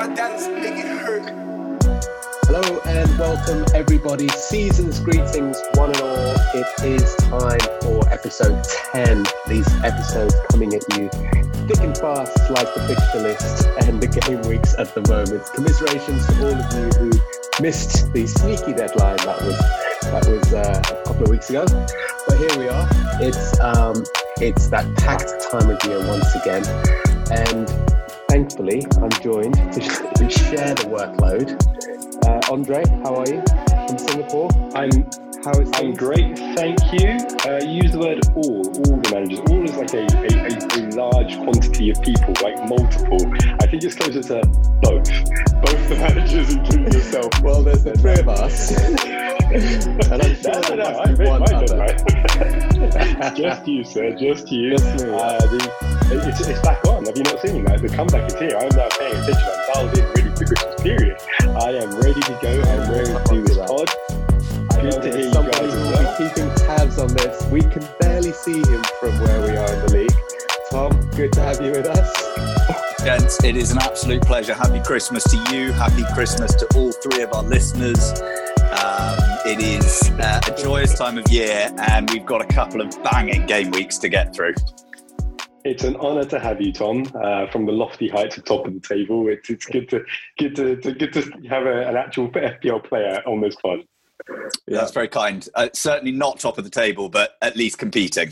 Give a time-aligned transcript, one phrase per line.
[0.00, 1.28] my dance, make it hurt.
[2.46, 4.28] Hello and welcome, everybody.
[4.28, 6.36] Season's greetings, one and all.
[6.54, 9.26] It is time for episode 10.
[9.46, 11.10] These episodes coming at you
[11.68, 15.44] thick and fast, like the fixture list and the game weeks at the moment.
[15.54, 19.58] Commiserations to all of you who missed the sneaky deadline that was
[20.04, 21.66] that was uh, a couple of weeks ago.
[22.26, 22.88] But here we are.
[23.20, 24.02] It's um,
[24.38, 26.64] it's that packed time of year once again,
[27.30, 27.68] and
[28.30, 31.58] thankfully I'm joined to share the workload
[32.26, 33.42] uh, Andre, how are you
[33.88, 34.50] from Singapore?
[34.74, 34.90] I'm
[35.42, 37.16] how is I'm great, thank you.
[37.48, 39.40] Uh, use the word all, all the managers.
[39.48, 43.24] All is like a, a, a, a, large quantity of people, like multiple.
[43.58, 44.46] I think it's closer to
[44.82, 45.08] both.
[45.64, 47.40] Both the managers, including yourself.
[47.40, 48.70] Well, there's the three of us.
[48.76, 51.78] and I'm sure no, no, no, I one other.
[51.78, 53.34] Right.
[53.36, 54.76] just you, sir, just you.
[54.76, 57.04] Just me, uh, the, it's, it's back on.
[57.04, 57.80] Have you not seen that?
[57.80, 58.56] The comeback is here.
[58.56, 59.46] I'm now paying attention.
[59.46, 61.16] I'm dialed in really for Christmas period.
[61.40, 62.62] I am ready to go.
[62.62, 63.88] I'm ready to do this pod.
[64.80, 66.18] Good to hear you guys will well.
[66.18, 67.44] be keeping tabs on this.
[67.46, 70.16] We can barely see him from where we are in the league.
[70.70, 73.04] Tom, good to have you with us.
[73.04, 74.54] Gents, it is an absolute pleasure.
[74.54, 75.72] Happy Christmas to you.
[75.72, 78.12] Happy Christmas to all three of our listeners.
[78.72, 82.90] Um, it is uh, a joyous time of year, and we've got a couple of
[83.02, 84.54] banging game weeks to get through.
[85.64, 88.74] It's an honour to have you, Tom, uh, from the lofty heights of top of
[88.74, 89.28] the table.
[89.28, 90.04] It's, it's good to
[90.38, 93.80] good to, to good to have a, an actual FPL player on this pod.
[94.28, 94.78] Yeah.
[94.78, 95.46] That's very kind.
[95.54, 98.30] Uh, certainly not top of the table, but at least competing.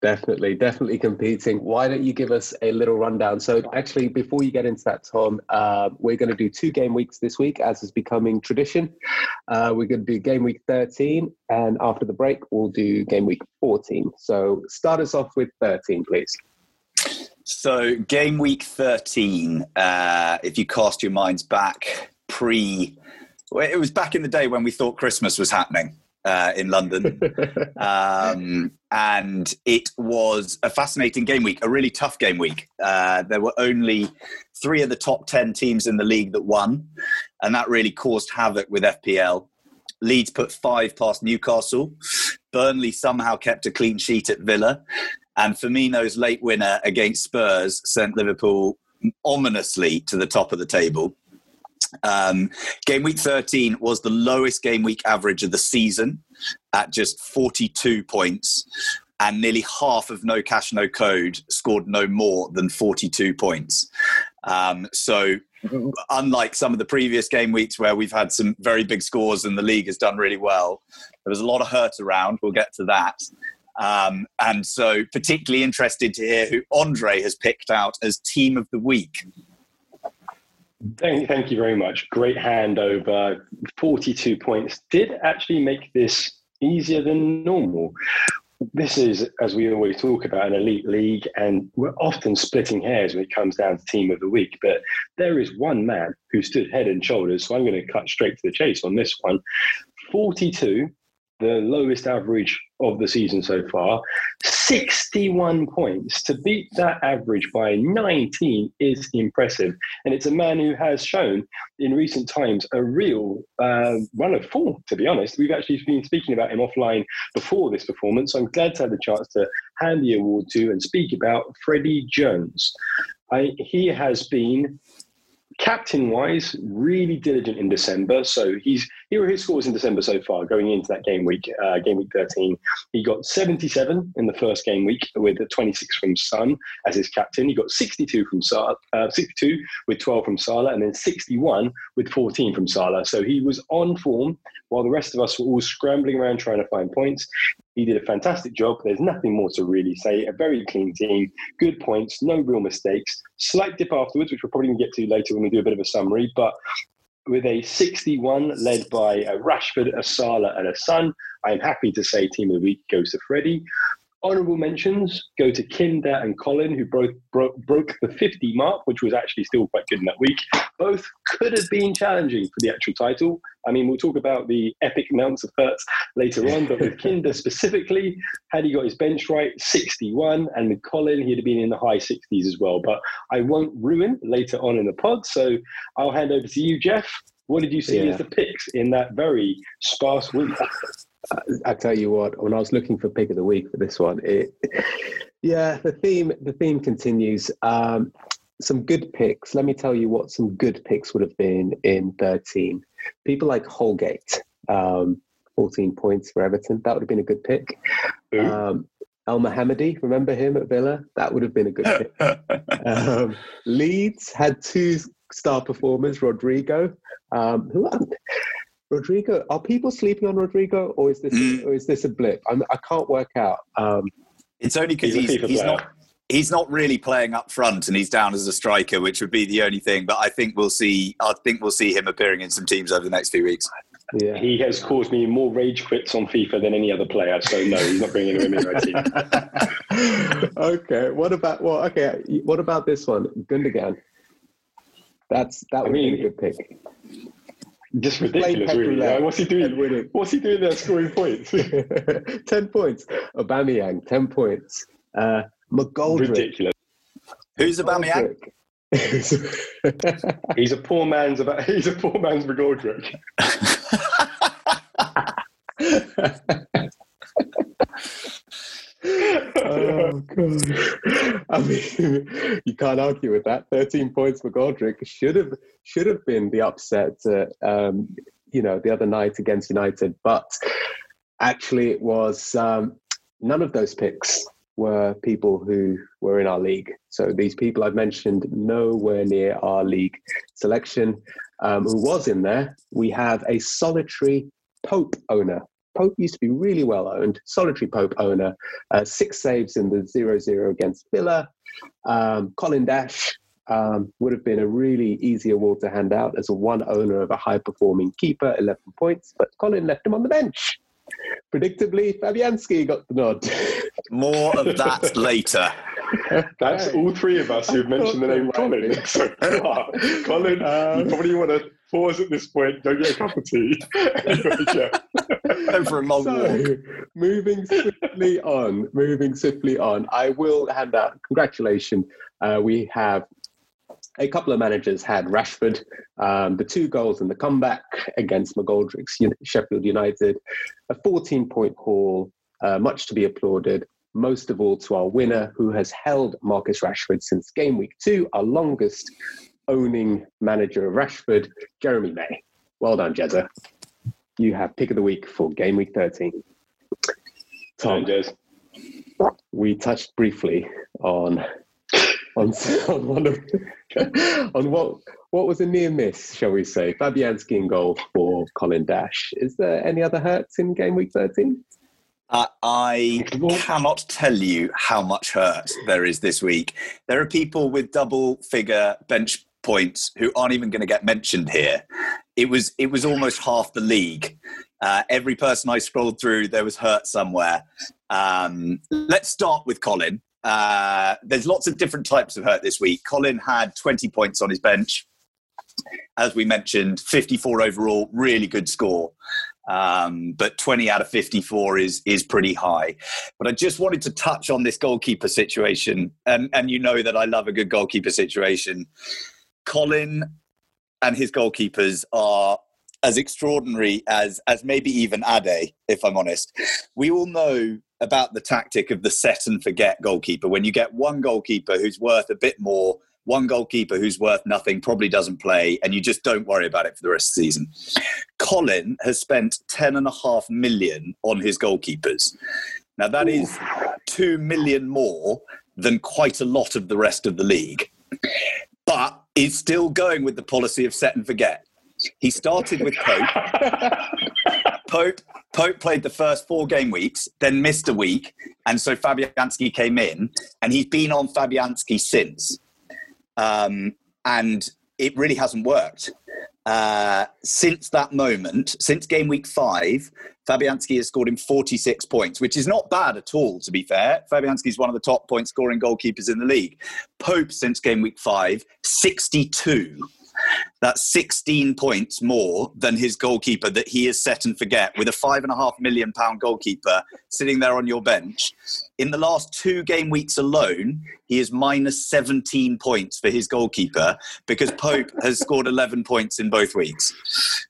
[0.00, 1.58] Definitely, definitely competing.
[1.64, 3.40] Why don't you give us a little rundown?
[3.40, 6.94] So, actually, before you get into that, Tom, uh, we're going to do two game
[6.94, 8.94] weeks this week, as is becoming tradition.
[9.48, 13.26] Uh, we're going to do game week 13, and after the break, we'll do game
[13.26, 14.12] week 14.
[14.18, 16.32] So, start us off with 13, please.
[17.42, 22.96] So, game week 13, uh, if you cast your minds back pre,
[23.52, 25.96] it was back in the day when we thought Christmas was happening
[26.28, 27.18] uh, in London.
[27.78, 32.68] um, and it was a fascinating game week, a really tough game week.
[32.82, 34.08] Uh, there were only
[34.62, 36.86] three of the top 10 teams in the league that won,
[37.42, 39.46] and that really caused havoc with FPL.
[40.02, 41.94] Leeds put five past Newcastle.
[42.52, 44.82] Burnley somehow kept a clean sheet at Villa.
[45.36, 48.78] And Firmino's late winner against Spurs sent Liverpool
[49.24, 51.16] ominously to the top of the table.
[52.02, 52.50] Um,
[52.86, 56.22] game week 13 was the lowest game week average of the season
[56.72, 58.64] at just 42 points,
[59.20, 63.90] and nearly half of No Cash No Code scored no more than 42 points.
[64.44, 65.36] Um, so,
[66.10, 69.58] unlike some of the previous game weeks where we've had some very big scores and
[69.58, 70.82] the league has done really well,
[71.24, 72.38] there was a lot of hurt around.
[72.42, 73.20] We'll get to that.
[73.78, 78.66] Um, and so, particularly interested to hear who Andre has picked out as team of
[78.72, 79.24] the week.
[80.96, 82.08] Thank, thank you very much.
[82.10, 83.40] Great handover.
[83.76, 86.30] 42 points did actually make this
[86.60, 87.92] easier than normal.
[88.74, 93.14] This is, as we always talk about, an elite league, and we're often splitting hairs
[93.14, 94.58] when it comes down to team of the week.
[94.62, 94.82] But
[95.16, 98.34] there is one man who stood head and shoulders, so I'm going to cut straight
[98.36, 99.40] to the chase on this one.
[100.10, 100.90] 42
[101.40, 104.02] the lowest average of the season so far.
[104.44, 106.22] 61 points.
[106.24, 109.74] To beat that average by 19 is impressive.
[110.04, 111.46] And it's a man who has shown
[111.78, 115.38] in recent times a real uh, run of form, to be honest.
[115.38, 117.04] We've actually been speaking about him offline
[117.34, 118.32] before this performance.
[118.32, 121.44] So I'm glad to have the chance to hand the award to and speak about
[121.64, 122.72] Freddie Jones.
[123.32, 124.78] I, he has been
[125.58, 128.24] captain wise, really diligent in December.
[128.24, 131.50] So he's here are his scores in December so far, going into that game week,
[131.64, 132.56] uh, game week 13.
[132.92, 136.56] He got 77 in the first game week with 26 from Son
[136.86, 137.48] as his captain.
[137.48, 139.58] He got 62 from Salah, uh, 62
[139.88, 143.04] with 12 from Salah, and then 61 with 14 from Salah.
[143.04, 144.38] So he was on form
[144.68, 147.26] while the rest of us were all scrambling around trying to find points.
[147.78, 148.78] He did a fantastic job.
[148.82, 150.26] There's nothing more to really say.
[150.26, 151.30] A very clean team,
[151.60, 153.22] good points, no real mistakes.
[153.36, 155.62] Slight dip afterwards, which we're probably going to get to later when we do a
[155.62, 156.32] bit of a summary.
[156.34, 156.54] But
[157.28, 161.14] with a 61 led by a Rashford, a Salah, and a Son,
[161.46, 163.62] I'm happy to say Team of the Week goes to Freddie.
[164.24, 169.02] Honourable mentions go to Kinder and Colin, who broke, broke, broke the 50 mark, which
[169.02, 170.38] was actually still quite good in that week.
[170.78, 173.40] Both could have been challenging for the actual title.
[173.66, 175.84] I mean, we'll talk about the epic amounts of hurts
[176.16, 178.16] later on, but with Kinder specifically,
[178.50, 181.78] had he got his bench right, 61, and with Colin, he'd have been in the
[181.78, 182.80] high 60s as well.
[182.82, 183.00] But
[183.30, 185.56] I won't ruin later on in the pod, so
[185.96, 187.08] I'll hand over to you, Jeff.
[187.46, 188.12] What did you see yeah.
[188.12, 190.50] as the picks in that very sparse week?
[191.64, 193.98] I tell you what, when I was looking for pick of the week for this
[193.98, 194.54] one, it,
[195.42, 197.50] yeah, the theme the theme continues.
[197.62, 198.12] Um,
[198.60, 199.54] some good picks.
[199.54, 202.82] Let me tell you what some good picks would have been in 13.
[203.24, 205.20] People like Holgate, um,
[205.54, 206.80] 14 points for Everton.
[206.84, 207.78] That would have been a good pick.
[208.36, 208.88] Um,
[209.28, 211.02] Elmohamady, remember him at Villa?
[211.16, 211.84] That would have been a good
[212.18, 212.86] pick.
[212.86, 213.36] um,
[213.66, 214.98] Leeds had two
[215.32, 216.94] star performers, Rodrigo.
[217.30, 217.88] Um, who
[218.90, 219.44] Rodrigo?
[219.50, 221.64] Are people sleeping on Rodrigo, or is this mm.
[221.64, 222.42] or is this a blip?
[222.48, 223.58] I'm, I can not work out.
[223.76, 224.04] Um,
[224.60, 225.86] it's only because he's, he's, he's not
[226.28, 229.46] he's not really playing up front and he's down as a striker, which would be
[229.46, 230.06] the only thing.
[230.06, 231.16] But I think we'll see.
[231.20, 233.68] I think we'll see him appearing in some teams over the next few weeks.
[234.14, 234.38] Yeah.
[234.38, 237.40] He has caused me more rage quits on FIFA than any other player.
[237.42, 240.50] So no, he's not bringing him in my team.
[240.56, 241.10] okay.
[241.10, 241.84] What about well?
[241.84, 242.22] Okay.
[242.44, 243.98] What about this one, Gundogan?
[245.28, 246.78] That's that would I mean, be a good pick.
[248.00, 249.22] Just ridiculous, really.
[249.22, 250.08] what's he doing?
[250.12, 251.50] What's he doing there, scoring points?
[252.46, 253.06] ten points.
[253.34, 254.84] Aubameyang, ten points.
[255.16, 255.42] Uh,
[255.72, 256.28] McGoldrick.
[256.28, 256.74] Ridiculous.
[257.56, 258.34] Who's Aubameyang?
[260.56, 261.64] he's a poor man's about.
[261.64, 263.14] He's a poor man's McGoldrick.
[269.04, 271.44] oh god!
[271.50, 273.66] I mean, you can't argue with that.
[273.70, 275.52] Thirteen points for Godric should have
[275.84, 277.18] should have been the upset.
[277.26, 278.08] Uh, um,
[278.50, 280.50] you know, the other night against United, but
[281.40, 282.96] actually, it was um,
[283.40, 284.44] none of those picks
[284.76, 286.92] were people who were in our league.
[287.08, 290.16] So these people I've mentioned nowhere near our league
[290.54, 291.20] selection.
[291.60, 292.76] Um, who was in there?
[292.92, 294.46] We have a solitary
[294.86, 295.62] Pope owner.
[295.98, 298.54] Pope used to be really well owned, solitary Pope owner,
[298.92, 301.48] uh, six saves in the 0 0 against Villa.
[302.06, 303.36] Um, Colin Dash
[303.68, 307.20] um, would have been a really easy award to hand out as a one owner
[307.20, 310.78] of a high performing keeper, 11 points, but Colin left him on the bench.
[311.54, 313.44] Predictably, Fabianski got the nod.
[314.10, 315.72] More of that later.
[316.60, 318.94] That's all three of us who've mentioned the name Colin.
[319.06, 319.28] So,
[320.24, 323.44] Colin, um, you probably want to pause at this point, go get a cup of
[323.44, 323.80] tea.
[325.70, 326.78] go for a long so, walk.
[327.14, 332.06] Moving swiftly on, moving swiftly on, I will hand out congratulations.
[332.40, 333.24] Uh, we have
[334.18, 335.82] a couple of managers had Rashford,
[336.20, 337.82] um, the two goals in the comeback
[338.16, 340.36] against McGoldrick's Sheffield United,
[340.88, 342.30] a 14 point haul,
[342.62, 343.84] uh, much to be applauded.
[344.14, 348.28] Most of all to our winner, who has held Marcus Rashford since game week two,
[348.32, 349.10] our longest
[349.68, 351.48] owning manager of Rashford,
[351.80, 352.42] Jeremy May.
[352.80, 353.48] Well done, Jezza.
[354.38, 356.32] You have pick of the week for game week 13.
[357.78, 358.34] Tom, Jez.
[359.52, 360.68] we touched briefly
[361.00, 361.44] on
[362.36, 362.52] on,
[362.88, 363.38] on one of
[364.54, 364.96] on what
[365.30, 366.94] what was a near miss, shall we say?
[366.94, 369.32] Fabianski in goal for Colin Dash.
[369.36, 371.62] Is there any other hurts in game week 13?
[372.30, 376.74] Uh, I cannot tell you how much hurt there is this week.
[377.06, 381.50] There are people with double figure bench points who aren't even going to get mentioned
[381.50, 381.84] here.
[382.36, 384.38] It was it was almost half the league.
[384.80, 387.64] Uh, every person I scrolled through, there was hurt somewhere.
[388.08, 390.22] Um, let's start with Colin.
[390.42, 393.02] Uh, there's lots of different types of hurt this week.
[393.06, 395.06] Colin had 20 points on his bench.
[396.16, 399.12] As we mentioned, 54 overall, really good score.
[399.68, 402.96] Um, but 20 out of 54 is is pretty high.
[403.38, 407.18] But I just wanted to touch on this goalkeeper situation, and and you know that
[407.18, 408.86] I love a good goalkeeper situation.
[409.68, 410.24] Colin
[411.02, 412.58] and his goalkeepers are
[413.02, 416.50] as extraordinary as as maybe even Ade, if I'm honest.
[416.96, 420.48] We all know about the tactic of the set and forget goalkeeper.
[420.48, 424.80] When you get one goalkeeper who's worth a bit more, one goalkeeper who's worth nothing
[424.80, 427.44] probably doesn't play, and you just don't worry about it for the rest of the
[427.44, 427.68] season.
[428.38, 432.34] Colin has spent ten and a half million on his goalkeepers.
[432.96, 433.58] Now that is
[434.06, 435.42] two million more
[435.76, 437.90] than quite a lot of the rest of the league.
[438.86, 441.64] But he's still going with the policy of set and forget.
[442.18, 443.28] He started with Pope.
[444.88, 445.20] Pope
[445.54, 448.34] Pope played the first four game weeks, then missed a week,
[448.66, 450.30] and so Fabianski came in,
[450.62, 452.58] and he's been on Fabianski since,
[453.36, 456.10] um, and it really hasn't worked.
[456.68, 460.10] Uh, since that moment, since game week five,
[460.46, 464.22] Fabianski has scored him 46 points, which is not bad at all, to be fair.
[464.30, 466.78] Fabianski is one of the top point scoring goalkeepers in the league.
[467.18, 469.96] Pope, since game week five, 62.
[470.82, 475.12] That's 16 points more than his goalkeeper that he is set and forget with a
[475.12, 478.52] five and a half million pound goalkeeper sitting there on your bench.
[478.98, 484.18] In the last two game weeks alone, he is minus 17 points for his goalkeeper
[484.46, 487.14] because Pope has scored 11 points in both weeks.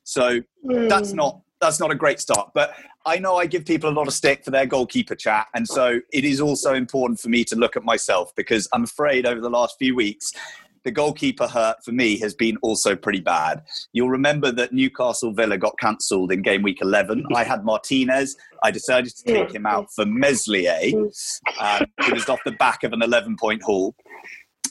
[0.03, 2.51] So that's not that's not a great start.
[2.53, 2.73] But
[3.05, 5.47] I know I give people a lot of stick for their goalkeeper chat.
[5.53, 9.25] And so it is also important for me to look at myself because I'm afraid
[9.25, 10.31] over the last few weeks,
[10.89, 13.61] the goalkeeper hurt for me has been also pretty bad.
[13.93, 17.27] You'll remember that Newcastle Villa got cancelled in game week 11.
[17.35, 18.35] I had Martinez.
[18.63, 20.79] I decided to take him out for Meslier.
[21.59, 23.93] Um, it was off the back of an 11 point haul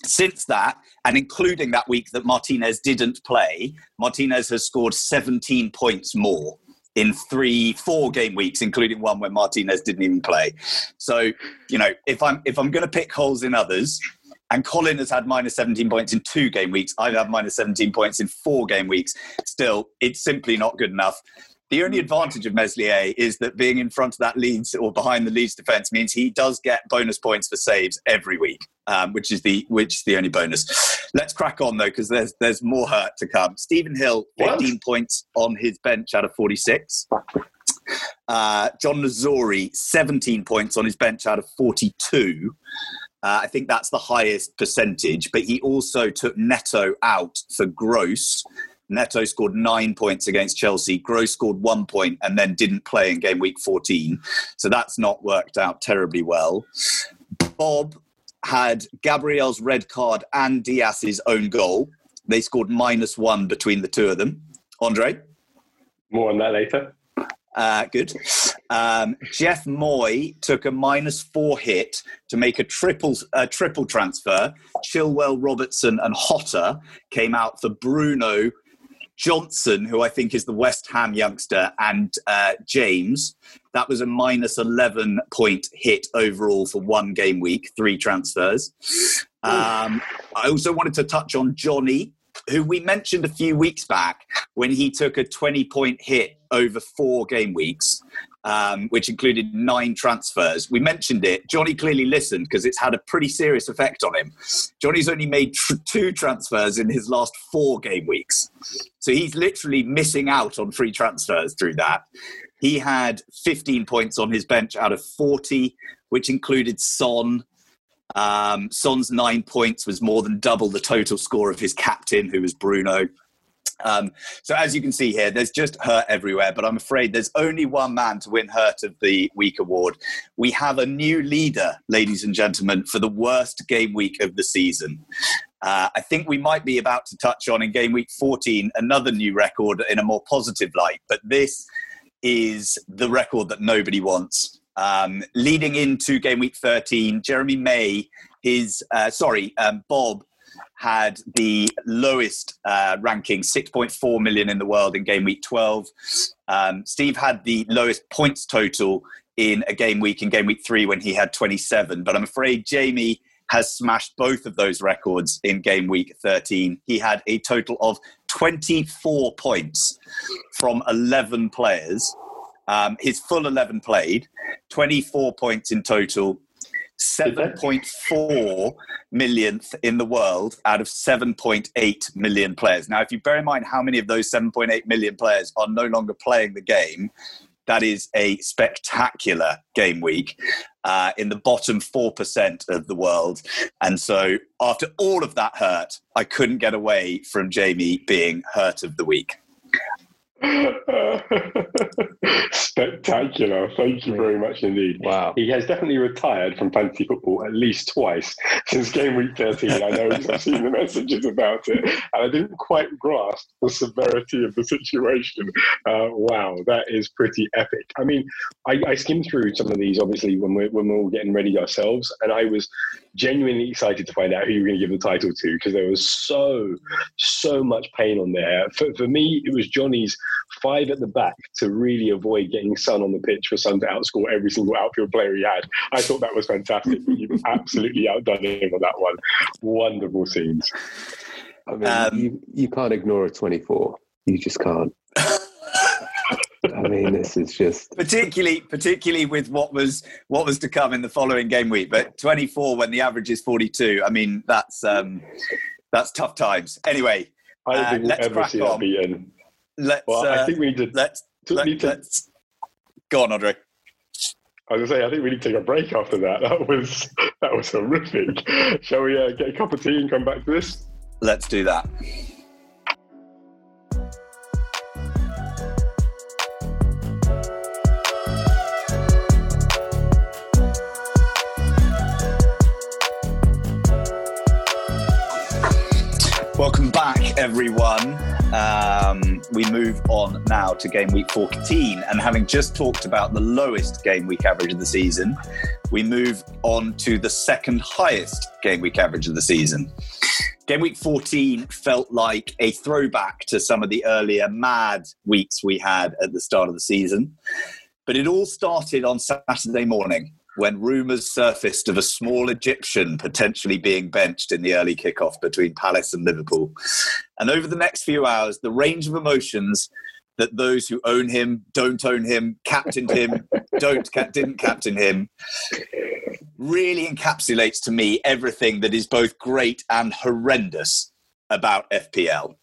[0.05, 6.17] since that, and including that week that Martinez didn't play, Martinez has scored 17 points
[6.17, 6.59] more
[6.99, 10.53] in three, four game weeks, including one where Martinez didn't even play.
[10.97, 11.31] So,
[11.71, 14.01] you know, if I'm if I'm going to pick holes in others,
[14.51, 17.93] and Colin has had minus 17 points in two game weeks, I've had minus 17
[17.93, 19.15] points in four game weeks.
[19.45, 21.21] Still, it's simply not good enough.
[21.71, 25.27] The only advantage of Meslier is that being in front of that Leeds or behind
[25.27, 29.31] the Leeds defence means he does get bonus points for saves every week, um, which
[29.31, 31.11] is the which is the only bonus.
[31.13, 33.59] Let's crack on though, because there's there's more hurt to come.
[33.59, 34.83] Stephen Hill, 15 what?
[34.83, 37.07] points on his bench out of 46.
[38.29, 42.55] Uh, John Nazori, 17 points on his bench out of 42.
[43.23, 48.45] Uh, I think that's the highest percentage, but he also took Neto out for Gross,
[48.89, 50.99] Neto scored nine points against Chelsea.
[50.99, 54.21] Gross scored one point and then didn't play in game week 14.
[54.57, 56.65] So that's not worked out terribly well.
[57.57, 57.97] Bob
[58.45, 61.91] had Gabriel's red card and Diaz's own goal.
[62.27, 64.43] They scored minus one between the two of them.
[64.81, 65.21] Andre?
[66.11, 66.95] More on that later.
[67.55, 68.13] Uh, good.
[68.71, 74.53] Um, Jeff Moy took a minus four hit to make a triple a triple transfer.
[74.85, 76.79] Chilwell, Robertson, and Hotter
[77.11, 78.51] came out for Bruno,
[79.17, 83.35] Johnson, who I think is the West Ham youngster, and uh, James.
[83.75, 88.73] That was a minus 11 point hit overall for one game week, three transfers.
[89.43, 90.03] Um,
[90.37, 92.13] I also wanted to touch on Johnny,
[92.51, 96.81] who we mentioned a few weeks back when he took a 20 point hit over
[96.81, 98.03] four game weeks
[98.45, 100.71] um, which included nine transfers.
[100.71, 101.49] We mentioned it.
[101.49, 104.33] Johnny clearly listened because it's had a pretty serious effect on him.
[104.81, 108.51] Johnny's only made tr- two transfers in his last four game weeks.
[109.01, 112.03] So he's literally missing out on free transfers through that.
[112.61, 115.77] He had 15 points on his bench out of 40,
[116.09, 117.45] which included Son.
[118.15, 122.41] Um, Son's nine points was more than double the total score of his captain, who
[122.41, 123.09] was Bruno.
[123.85, 124.11] Um,
[124.43, 127.67] so as you can see here, there's just hurt everywhere, but I'm afraid there's only
[127.67, 129.99] one man to win Hurt of the Week award.
[130.37, 134.43] We have a new leader, ladies and gentlemen, for the worst game week of the
[134.43, 135.05] season.
[135.63, 139.11] Uh, I think we might be about to touch on in game week 14 another
[139.11, 141.67] new record in a more positive light, but this
[142.23, 144.61] is the record that nobody wants.
[144.77, 148.09] Um, leading into game week 13, Jeremy May,
[148.43, 150.23] his uh, sorry, um, Bob
[150.77, 155.87] had the lowest uh, ranking, 6.4 million in the world in game week 12.
[156.49, 159.03] Um, Steve had the lowest points total
[159.37, 162.03] in a game week in game week three when he had 27.
[162.03, 166.81] But I'm afraid Jamie has smashed both of those records in game week 13.
[166.87, 167.99] He had a total of
[168.29, 169.99] 24 points
[170.53, 172.15] from 11 players.
[172.67, 174.29] Um, his full 11 played,
[174.69, 176.39] 24 points in total
[176.99, 178.75] 7.4
[179.13, 182.89] millionth in the world out of 7.8 million players.
[182.89, 185.87] Now, if you bear in mind how many of those 7.8 million players are no
[185.87, 187.11] longer playing the game,
[187.67, 190.41] that is a spectacular game week
[190.85, 193.43] uh, in the bottom 4% of the world.
[193.83, 198.83] And so, after all of that hurt, I couldn't get away from Jamie being hurt
[198.83, 199.37] of the week.
[202.53, 203.71] Spectacular.
[203.77, 204.99] Thank you very much indeed.
[205.01, 205.33] Wow.
[205.35, 208.37] He has definitely retired from fantasy football at least twice
[208.69, 209.71] since game week 13.
[209.71, 214.45] I know I've seen the messages about it, and I didn't quite grasp the severity
[214.45, 215.51] of the situation.
[215.87, 217.91] Uh, wow, that is pretty epic.
[217.99, 218.29] I mean,
[218.69, 221.59] I, I skimmed through some of these, obviously, when we're, when we're all getting ready
[221.59, 222.69] ourselves, and I was
[223.17, 225.73] genuinely excited to find out who you were going to give the title to because
[225.73, 226.77] there was so,
[227.17, 228.69] so much pain on there.
[228.77, 230.17] For, for me, it was Johnny's
[230.63, 233.87] five at the back to really avoid getting Son on the pitch for Son to
[233.87, 235.69] outscore every single outfield player he had.
[235.93, 237.01] I thought that was fantastic.
[237.07, 239.17] You've absolutely outdone him on that one.
[239.63, 240.71] Wonderful scenes.
[241.67, 243.97] I mean, um, you, you can't ignore a 24.
[244.27, 244.93] You just can't.
[246.65, 251.03] I mean, this is just particularly particularly with what was what was to come in
[251.03, 251.91] the following game week.
[251.91, 254.03] But 24 when the average is 42.
[254.05, 255.23] I mean, that's um,
[255.93, 256.79] that's tough times.
[256.87, 257.31] Anyway,
[257.67, 258.81] I don't uh, think we'll ever see on.
[258.81, 259.33] beaten
[259.79, 260.03] let's.
[260.07, 260.91] Well, uh, I think we need to.
[260.93, 261.23] Let's.
[261.49, 262.29] Let, need to, let's
[263.09, 263.55] go on, Andre.
[264.71, 266.43] I was gonna say, I think we need to take a break after that.
[266.49, 267.09] That was
[267.41, 268.47] that was horrific.
[268.83, 270.85] Shall we uh, get a cup of tea and come back to this?
[271.21, 271.89] Let's do that.
[286.59, 288.38] Welcome back, everyone.
[288.53, 292.03] Um, we move on now to game week 14.
[292.11, 295.37] And having just talked about the lowest game week average of the season,
[295.91, 299.93] we move on to the second highest game week average of the season.
[300.67, 305.77] Game week 14 felt like a throwback to some of the earlier mad weeks we
[305.77, 307.37] had at the start of the season.
[308.07, 313.79] But it all started on Saturday morning when rumours surfaced of a small Egyptian potentially
[313.79, 316.73] being benched in the early kickoff between Palace and Liverpool.
[317.39, 319.89] And over the next few hours, the range of emotions
[320.37, 323.49] that those who own him, don't own him, captained him,
[323.79, 325.29] don't didn't captain him,
[326.57, 331.13] really encapsulates to me everything that is both great and horrendous
[331.51, 332.55] about FPL.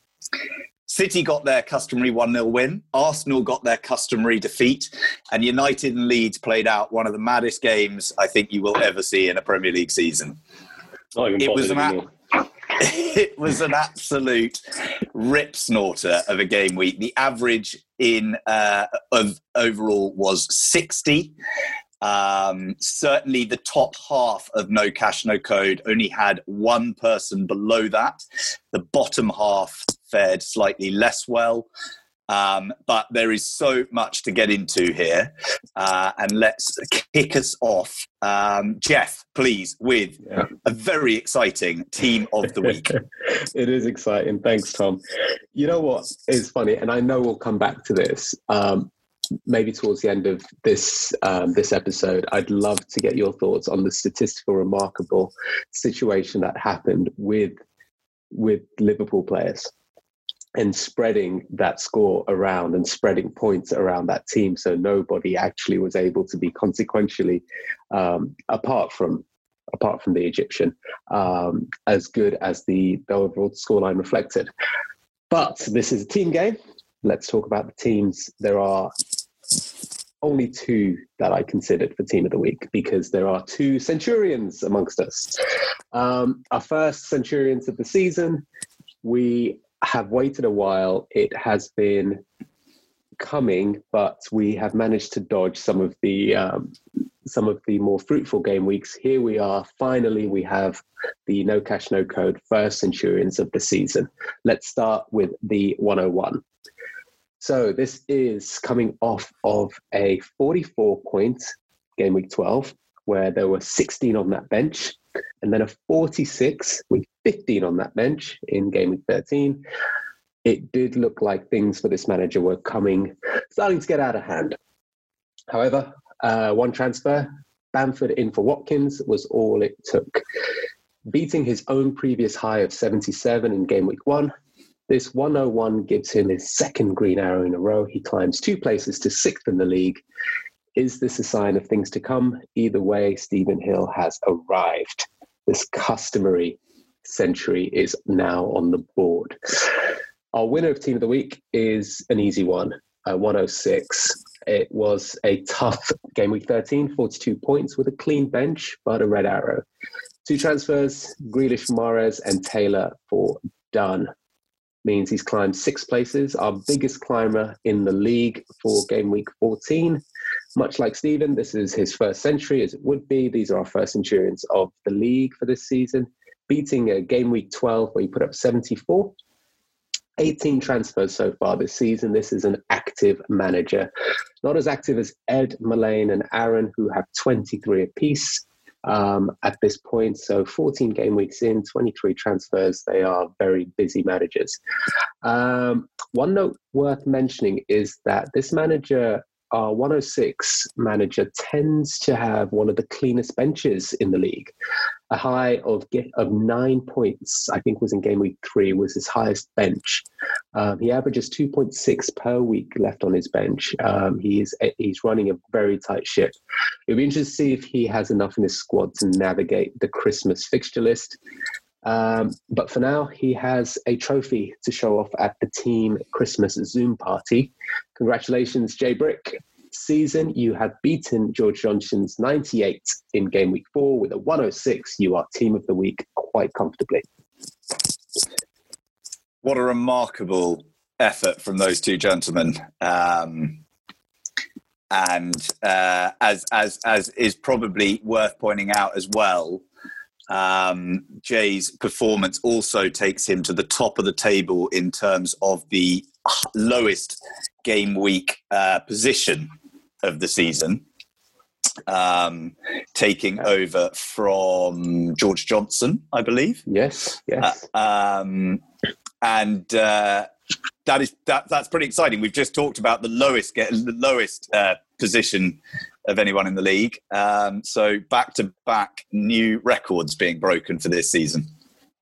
[0.95, 2.81] City got their customary 1 0 win.
[2.93, 4.89] Arsenal got their customary defeat.
[5.33, 8.77] And United and Leeds played out one of the maddest games I think you will
[8.81, 10.39] ever see in a Premier League season.
[11.41, 12.09] it was, an
[12.79, 14.61] it was an absolute
[15.13, 16.97] rip snorter of a game week.
[16.99, 21.33] The average in uh, of overall was 60.
[22.01, 27.89] Um, certainly, the top half of No Cash No Code only had one person below
[27.89, 28.21] that.
[28.71, 29.83] The bottom half
[30.15, 31.67] fared slightly less well.
[32.27, 35.33] Um, but there is so much to get into here.
[35.75, 36.75] Uh, and let's
[37.13, 38.07] kick us off.
[38.21, 40.45] Um, Jeff, please, with yeah.
[40.65, 42.89] a very exciting team of the week.
[43.55, 44.39] it is exciting.
[44.39, 45.01] Thanks, Tom.
[45.53, 48.33] You know what is funny, and I know we'll come back to this.
[48.49, 48.91] Um,
[49.45, 53.67] maybe towards the end of this um, this episode, I'd love to get your thoughts
[53.67, 55.31] on the statistical remarkable
[55.71, 57.53] situation that happened with
[58.31, 59.69] with Liverpool players
[60.57, 65.95] and spreading that score around and spreading points around that team so nobody actually was
[65.95, 67.43] able to be consequentially
[67.91, 69.23] um, apart from
[69.73, 70.75] apart from the Egyptian
[71.11, 74.49] um, as good as the, the overall scoreline reflected.
[75.29, 76.57] But this is a team game.
[77.03, 78.29] Let's talk about the teams.
[78.39, 78.89] There are
[80.21, 84.63] only two that I considered for team of the week because there are two Centurions
[84.63, 85.37] amongst us.
[85.93, 88.45] Um, our first Centurions of the season.
[89.03, 91.07] We have waited a while.
[91.11, 92.23] It has been
[93.17, 96.73] coming, but we have managed to dodge some of the um,
[97.27, 98.95] some of the more fruitful game weeks.
[98.95, 99.65] Here we are.
[99.79, 100.81] Finally, we have
[101.25, 104.07] the no cash, no code first Centurions of the season.
[104.43, 106.43] Let's start with the 101.
[107.39, 111.43] So this is coming off of a 44 point
[111.97, 112.73] game week 12,
[113.05, 114.93] where there were 16 on that bench,
[115.41, 119.63] and then a 46 with 15 on that bench in game week 13.
[120.43, 123.15] It did look like things for this manager were coming,
[123.51, 124.55] starting to get out of hand.
[125.49, 127.27] However, uh, one transfer,
[127.73, 130.21] Bamford in for Watkins, was all it took.
[131.09, 134.31] Beating his own previous high of 77 in game week one,
[134.87, 137.85] this 101 gives him his second green arrow in a row.
[137.85, 139.99] He climbs two places to sixth in the league.
[140.75, 142.41] Is this a sign of things to come?
[142.55, 145.07] Either way, Stephen Hill has arrived.
[145.47, 146.59] This customary
[147.05, 149.37] century is now on the board.
[150.33, 152.73] Our winner of Team of the Week is an easy one,
[153.09, 154.23] uh, 106.
[154.47, 159.07] It was a tough game week 13, 42 points with a clean bench, but a
[159.07, 159.63] red arrow.
[160.27, 163.39] Two transfers, Grealish, Mahrez, and Taylor for
[163.71, 164.09] Dunn
[164.83, 170.01] means he's climbed six places, our biggest climber in the league for game week 14.
[170.55, 173.27] Much like Stephen, this is his first century, as it would be.
[173.27, 176.07] These are our first centurions of the league for this season,
[176.47, 179.13] beating a game week 12 where he put up 74.
[180.17, 182.13] 18 transfers so far this season.
[182.13, 183.91] This is an active manager.
[184.43, 188.45] Not as active as Ed, Mullane, and Aaron, who have 23 apiece
[188.85, 190.17] um, at this point.
[190.17, 192.83] So 14 game weeks in, 23 transfers.
[192.87, 194.57] They are very busy managers.
[195.23, 202.51] Um, one note worth mentioning is that this manager our 106 manager tends to have
[202.51, 204.51] one of the cleanest benches in the league.
[205.11, 209.07] A high of of nine points, I think, was in game week three, was his
[209.07, 210.03] highest bench.
[210.55, 213.75] Um, he averages 2.6 per week left on his bench.
[213.83, 216.31] Um, he is he's running a very tight ship.
[216.87, 219.87] It'll be interesting to see if he has enough in his squad to navigate the
[219.87, 221.17] Christmas fixture list.
[221.85, 226.55] Um, but for now, he has a trophy to show off at the team Christmas
[226.55, 227.53] Zoom party.
[227.95, 229.37] Congratulations, Jay Brick.
[229.71, 232.81] Season, you have beaten George Johnson's 98
[233.13, 234.95] in game week four with a 106.
[234.99, 237.03] You are team of the week quite comfortably.
[239.41, 240.65] What a remarkable
[240.99, 242.55] effort from those two gentlemen.
[242.81, 243.65] Um,
[244.89, 249.61] and uh, as as as is probably worth pointing out as well,
[250.29, 255.63] um, Jay's performance also takes him to the top of the table in terms of
[255.69, 256.05] the
[256.55, 257.21] lowest
[257.63, 259.49] game week uh, position
[260.03, 260.85] of the season,
[261.87, 262.55] um,
[262.93, 266.63] taking over from George Johnson, I believe.
[266.65, 267.67] Yes, yes.
[267.73, 268.61] Uh, um,
[269.21, 270.27] and uh,
[270.85, 272.21] that is that, that's pretty exciting.
[272.21, 275.59] We've just talked about the lowest get, the lowest uh, position
[276.07, 276.97] of anyone in the league.
[277.11, 281.47] Um, so back to back new records being broken for this season.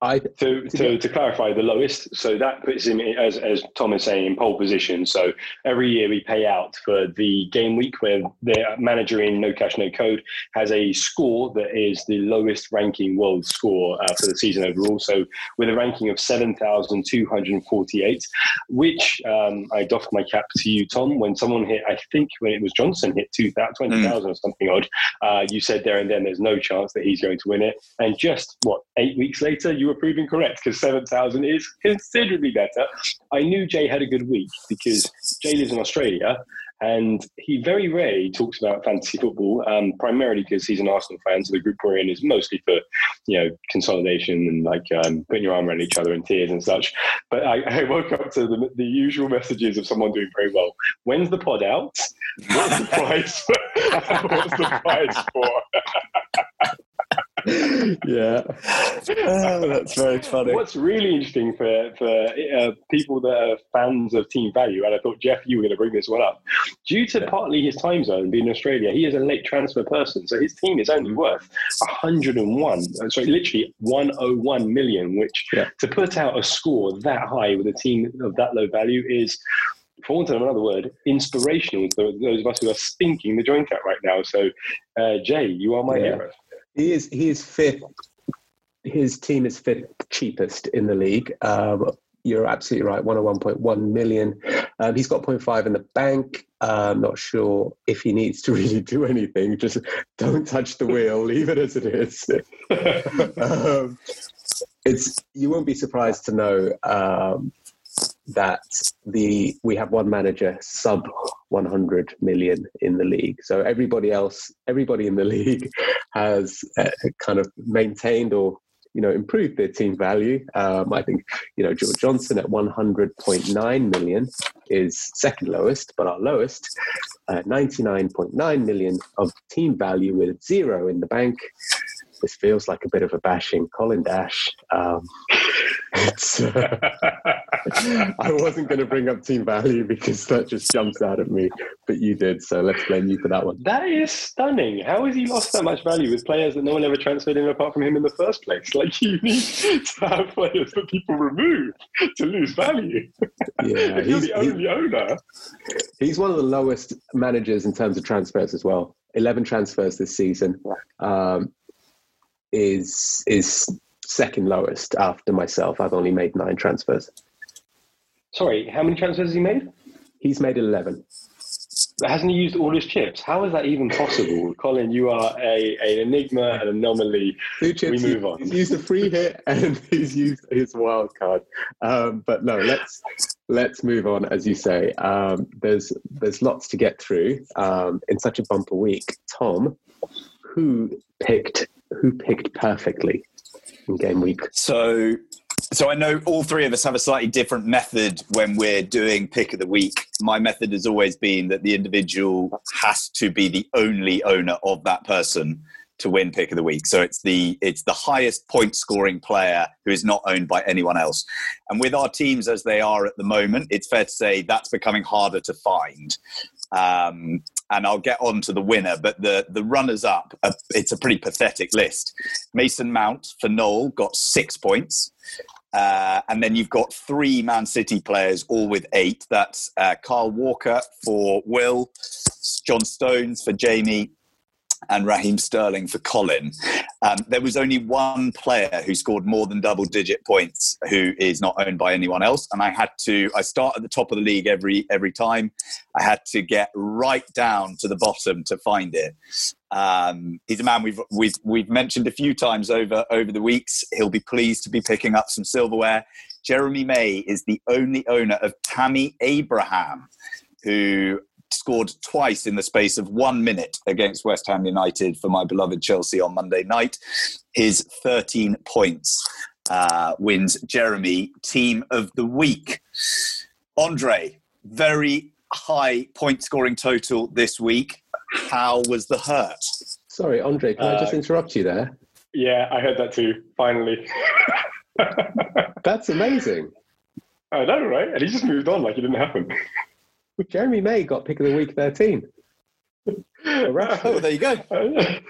[0.03, 4.03] I, to, to, to, clarify, the lowest, so that puts him, as, as Tom is
[4.03, 5.05] saying, in pole position.
[5.05, 5.31] So
[5.63, 9.77] every year we pay out for the game week where the manager in No Cash
[9.77, 10.21] No Code
[10.55, 14.99] has a score that is the lowest ranking world score uh, for the season overall.
[14.99, 15.23] So
[15.57, 18.27] with a ranking of 7,248,
[18.67, 22.51] which um, I doffed my cap to you, Tom, when someone hit, I think when
[22.51, 24.25] it was Johnson hit 20,000 mm.
[24.25, 24.85] or something odd,
[25.21, 27.75] uh, you said there and then there's no chance that he's going to win it.
[27.99, 32.87] And just, what, eight weeks later, you were proven correct because 7,000 is considerably better.
[33.31, 35.09] I knew Jay had a good week because
[35.41, 36.37] Jay lives in Australia
[36.83, 41.43] and he very rarely talks about fantasy football, um, primarily because he's an Arsenal fan.
[41.45, 42.75] So the group we're in is mostly for,
[43.25, 46.61] you know, consolidation and like um, putting your arm around each other in tears and
[46.61, 46.93] such.
[47.31, 50.75] But I, I woke up to the, the, usual messages of someone doing very well.
[51.05, 51.97] When's the pod out?
[52.49, 53.45] What's the price?
[54.23, 55.49] What's the price for?
[57.45, 60.53] yeah, oh, that's very funny.
[60.53, 64.99] What's really interesting for for uh, people that are fans of Team Value, and I
[64.99, 66.41] thought Jeff, you were going to bring this one up,
[66.87, 70.27] due to partly his time zone being in Australia, he is a late transfer person,
[70.27, 75.17] so his team is only worth 101, uh, sorry, literally 101 million.
[75.17, 75.69] Which yeah.
[75.79, 79.37] to put out a score that high with a team of that low value is
[80.05, 83.71] for want of another word, inspirational to those of us who are stinking the joint
[83.71, 84.21] out right now.
[84.23, 84.49] So,
[84.99, 86.03] uh, Jay, you are my yeah.
[86.03, 86.31] hero.
[86.75, 87.83] He is he is fifth.
[88.83, 91.33] His team is fifth cheapest in the league.
[91.41, 91.91] Um,
[92.25, 93.03] you're absolutely right.
[93.03, 94.39] 101.1 million.
[94.79, 96.47] Um, he's got 0.5 in the bank.
[96.61, 99.57] Uh, I'm not sure if he needs to really do anything.
[99.57, 99.77] Just
[100.17, 101.23] don't touch the wheel.
[101.23, 102.29] Leave it as it is.
[103.37, 103.97] um,
[104.85, 107.51] it's you won't be surprised to know um,
[108.27, 108.61] that
[109.05, 111.07] the we have one manager sub
[111.49, 113.37] 100 million in the league.
[113.43, 115.69] So everybody else, everybody in the league
[116.13, 118.57] has uh, kind of maintained or
[118.93, 120.45] you know improved their team value.
[120.55, 121.23] Um, I think
[121.57, 124.29] you know George Johnson at 100.9 million
[124.69, 126.67] is second lowest, but our lowest,
[127.27, 131.35] uh, 99.9 million of team value with zero in the bank.
[132.21, 134.49] This feels like a bit of a bashing Colin Dash.
[134.71, 135.01] Um,
[135.95, 136.77] uh,
[138.19, 141.49] I wasn't going to bring up team value because that just jumps out at me,
[141.87, 143.61] but you did, so let's blame you for that one.
[143.63, 144.83] That is stunning.
[144.83, 147.47] How has he lost that much value with players that no one ever transferred in
[147.47, 148.71] apart from him in the first place?
[148.83, 151.73] Like you need to have players that people remove
[152.17, 153.07] to lose value.
[153.63, 155.15] Yeah, if you're the only owner.
[155.99, 158.95] He's one of the lowest managers in terms of transfers as well.
[159.13, 160.61] Eleven transfers this season.
[160.99, 161.53] Um,
[162.51, 163.67] is is
[164.13, 165.81] second lowest after myself.
[165.81, 167.09] I've only made nine transfers.
[168.31, 169.71] Sorry, how many transfers has he made?
[170.19, 171.03] He's made 11.
[172.05, 173.21] Hasn't he used all his chips?
[173.21, 174.53] How is that even possible?
[174.55, 177.37] Colin, you are a, an enigma, an anomaly.
[177.59, 178.39] Two chips, we move on.
[178.39, 181.43] He's used a free hit and he's used his wild card.
[181.81, 183.01] Um, but no, let's
[183.47, 184.25] let's move on.
[184.25, 188.75] As you say, um, there's there's lots to get through um, in such a bumper
[188.75, 189.17] week.
[189.37, 189.77] Tom,
[190.41, 190.89] who
[191.21, 191.67] picked
[192.01, 193.23] who picked perfectly
[193.87, 194.41] in game week?
[194.51, 195.15] So
[195.71, 199.27] so I know all three of us have a slightly different method when we're doing
[199.27, 200.05] pick of the week.
[200.21, 204.83] My method has always been that the individual has to be the only owner of
[204.83, 205.63] that person
[205.99, 206.85] to win pick of the week.
[206.85, 210.97] So it's the it's the highest point scoring player who is not owned by anyone
[210.97, 211.25] else.
[211.69, 214.69] And with our teams as they are at the moment, it's fair to say that's
[214.69, 216.17] becoming harder to find.
[216.71, 220.91] Um, and I'll get on to the winner, but the the runners up, uh, it's
[220.91, 222.13] a pretty pathetic list.
[222.53, 225.11] Mason Mount for Noel got six points.
[225.73, 229.25] Uh, and then you've got three Man City players, all with eight.
[229.31, 231.91] That's uh, Kyle Walker for Will,
[232.65, 234.11] John Stones for Jamie,
[234.89, 236.51] and Raheem Sterling for Colin.
[237.01, 241.41] Um, there was only one player who scored more than double digit points who is
[241.41, 242.47] not owned by anyone else.
[242.51, 245.51] And I had to, I start at the top of the league every, every time.
[245.99, 249.15] I had to get right down to the bottom to find it.
[249.71, 253.83] Um, he's a man we've, we've, we've mentioned a few times over, over the weeks.
[253.93, 256.05] He'll be pleased to be picking up some silverware.
[256.43, 260.09] Jeremy May is the only owner of Tammy Abraham,
[260.63, 261.21] who
[261.53, 265.81] scored twice in the space of one minute against West Ham United for my beloved
[265.81, 266.97] Chelsea on Monday night.
[267.53, 269.23] His 13 points
[269.69, 272.79] uh, wins Jeremy Team of the Week.
[273.77, 278.03] Andre, very high point scoring total this week.
[278.49, 279.63] How was the hurt?
[280.07, 281.97] Sorry, Andre, can I just Uh, interrupt you there?
[282.33, 283.43] Yeah, I heard that too.
[283.55, 284.07] Finally.
[285.83, 286.71] That's amazing.
[287.51, 288.07] I know, right?
[288.09, 289.47] And he just moved on like it didn't happen.
[290.49, 292.23] Jeremy May got pick of the week 13.
[293.45, 294.53] Oh, there you go.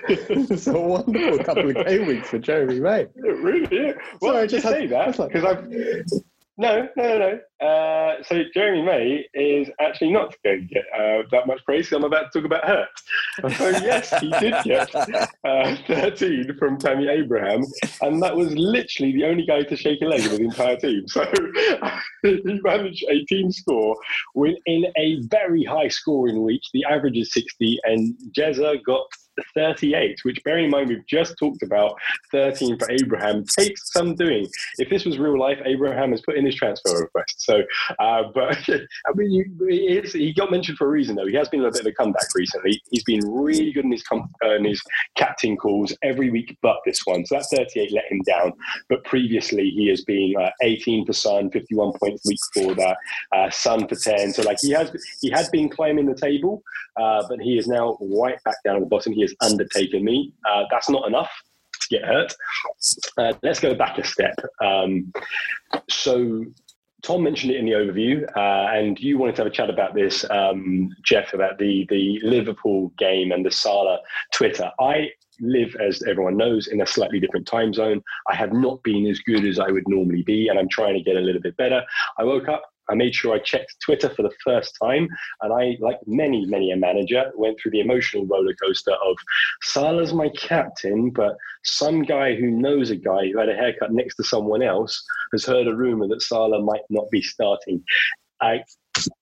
[0.08, 3.08] it's a wonderful couple of game weeks for Jeremy May.
[3.16, 3.68] really?
[3.88, 3.94] Yeah.
[4.22, 5.68] Well, Sorry, I just had- say that because I've.
[6.56, 7.68] No, no, no, no.
[7.68, 11.92] Uh, so Jeremy May is actually not going to get uh, that much praise.
[11.92, 12.88] I'm about to talk about her.
[13.58, 14.94] So yes, he did get
[15.44, 17.64] uh, 13 from Tammy Abraham,
[18.02, 21.08] and that was literally the only guy to shake a leg with the entire team.
[21.08, 21.26] So
[22.22, 23.96] he managed a team score
[24.36, 26.62] within a very high scoring week.
[26.74, 29.08] The average is 60, and Jezza got
[29.54, 31.96] 38, which bearing in mind we've just talked about
[32.32, 34.48] 13 for Abraham takes some doing.
[34.78, 37.42] If this was real life, Abraham has put in his transfer request.
[37.42, 37.64] So,
[38.00, 41.28] uh, but I mean, you, he got mentioned for a reason though.
[41.28, 42.82] He has been a bit of a comeback recently.
[42.90, 44.82] He's been really good in his, com- uh, in his
[45.16, 47.26] captain calls every week, but this one.
[47.26, 48.54] So that 38 let him down.
[48.90, 52.98] But previously, he has been uh, 18 for Son, 51 points week for that,
[53.36, 54.34] uh, Son for 10.
[54.34, 54.92] So like he has,
[55.22, 56.64] he had been climbing the table,
[57.00, 59.14] uh, but he is now right back down at the bottom.
[59.14, 60.34] He has undertaken me.
[60.50, 61.32] Uh, that's not enough
[61.82, 62.34] to get hurt.
[63.18, 64.36] Uh, let's go back a step.
[64.64, 65.12] Um,
[65.90, 66.46] so
[67.04, 69.94] Tom mentioned it in the overview, uh, and you wanted to have a chat about
[69.94, 74.00] this, um, Jeff, about the the Liverpool game and the Salah
[74.34, 74.72] Twitter.
[74.80, 75.10] I
[75.42, 78.02] live, as everyone knows, in a slightly different time zone.
[78.30, 81.04] I have not been as good as I would normally be, and I'm trying to
[81.04, 81.84] get a little bit better.
[82.18, 82.64] I woke up.
[82.90, 85.08] I made sure I checked Twitter for the first time,
[85.42, 89.16] and I, like many, many a manager, went through the emotional roller coaster of
[89.62, 94.16] Salah's my captain, but some guy who knows a guy who had a haircut next
[94.16, 97.84] to someone else has heard a rumor that Salah might not be starting.
[98.42, 98.64] I,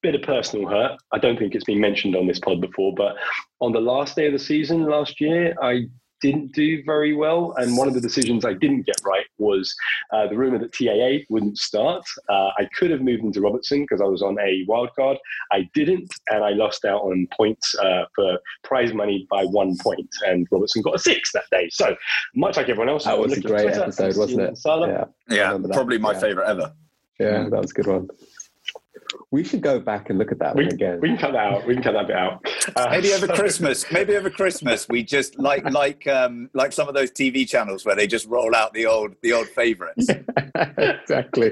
[0.01, 0.97] bit of personal hurt.
[1.11, 3.15] I don't think it's been mentioned on this pod before, but
[3.59, 5.85] on the last day of the season last year, I
[6.21, 7.53] didn't do very well.
[7.57, 9.73] And one of the decisions I didn't get right was
[10.13, 12.03] uh, the rumor that TAA wouldn't start.
[12.29, 15.17] Uh, I could have moved into Robertson because I was on a wild card.
[15.51, 20.07] I didn't, and I lost out on points uh, for prize money by one point.
[20.27, 21.69] And Robertson got a six that day.
[21.71, 21.95] So
[22.35, 24.57] much like everyone else, That I was a great Twitter episode, wasn't it?
[24.57, 24.87] Salah.
[24.87, 25.05] Yeah,
[25.35, 26.19] Yeah, probably my Yeah.
[26.19, 26.73] favourite ever.
[27.19, 28.09] yeah, that was a good one.
[29.31, 30.99] We should go back and look at that We, one again.
[31.01, 31.67] we can cut that out.
[31.67, 32.45] We can cut that bit out.
[32.75, 33.91] Uh, Maybe over so- Christmas.
[33.91, 37.95] Maybe over Christmas, we just like like um, like some of those TV channels where
[37.95, 40.07] they just roll out the old the old favourites.
[40.77, 41.51] exactly.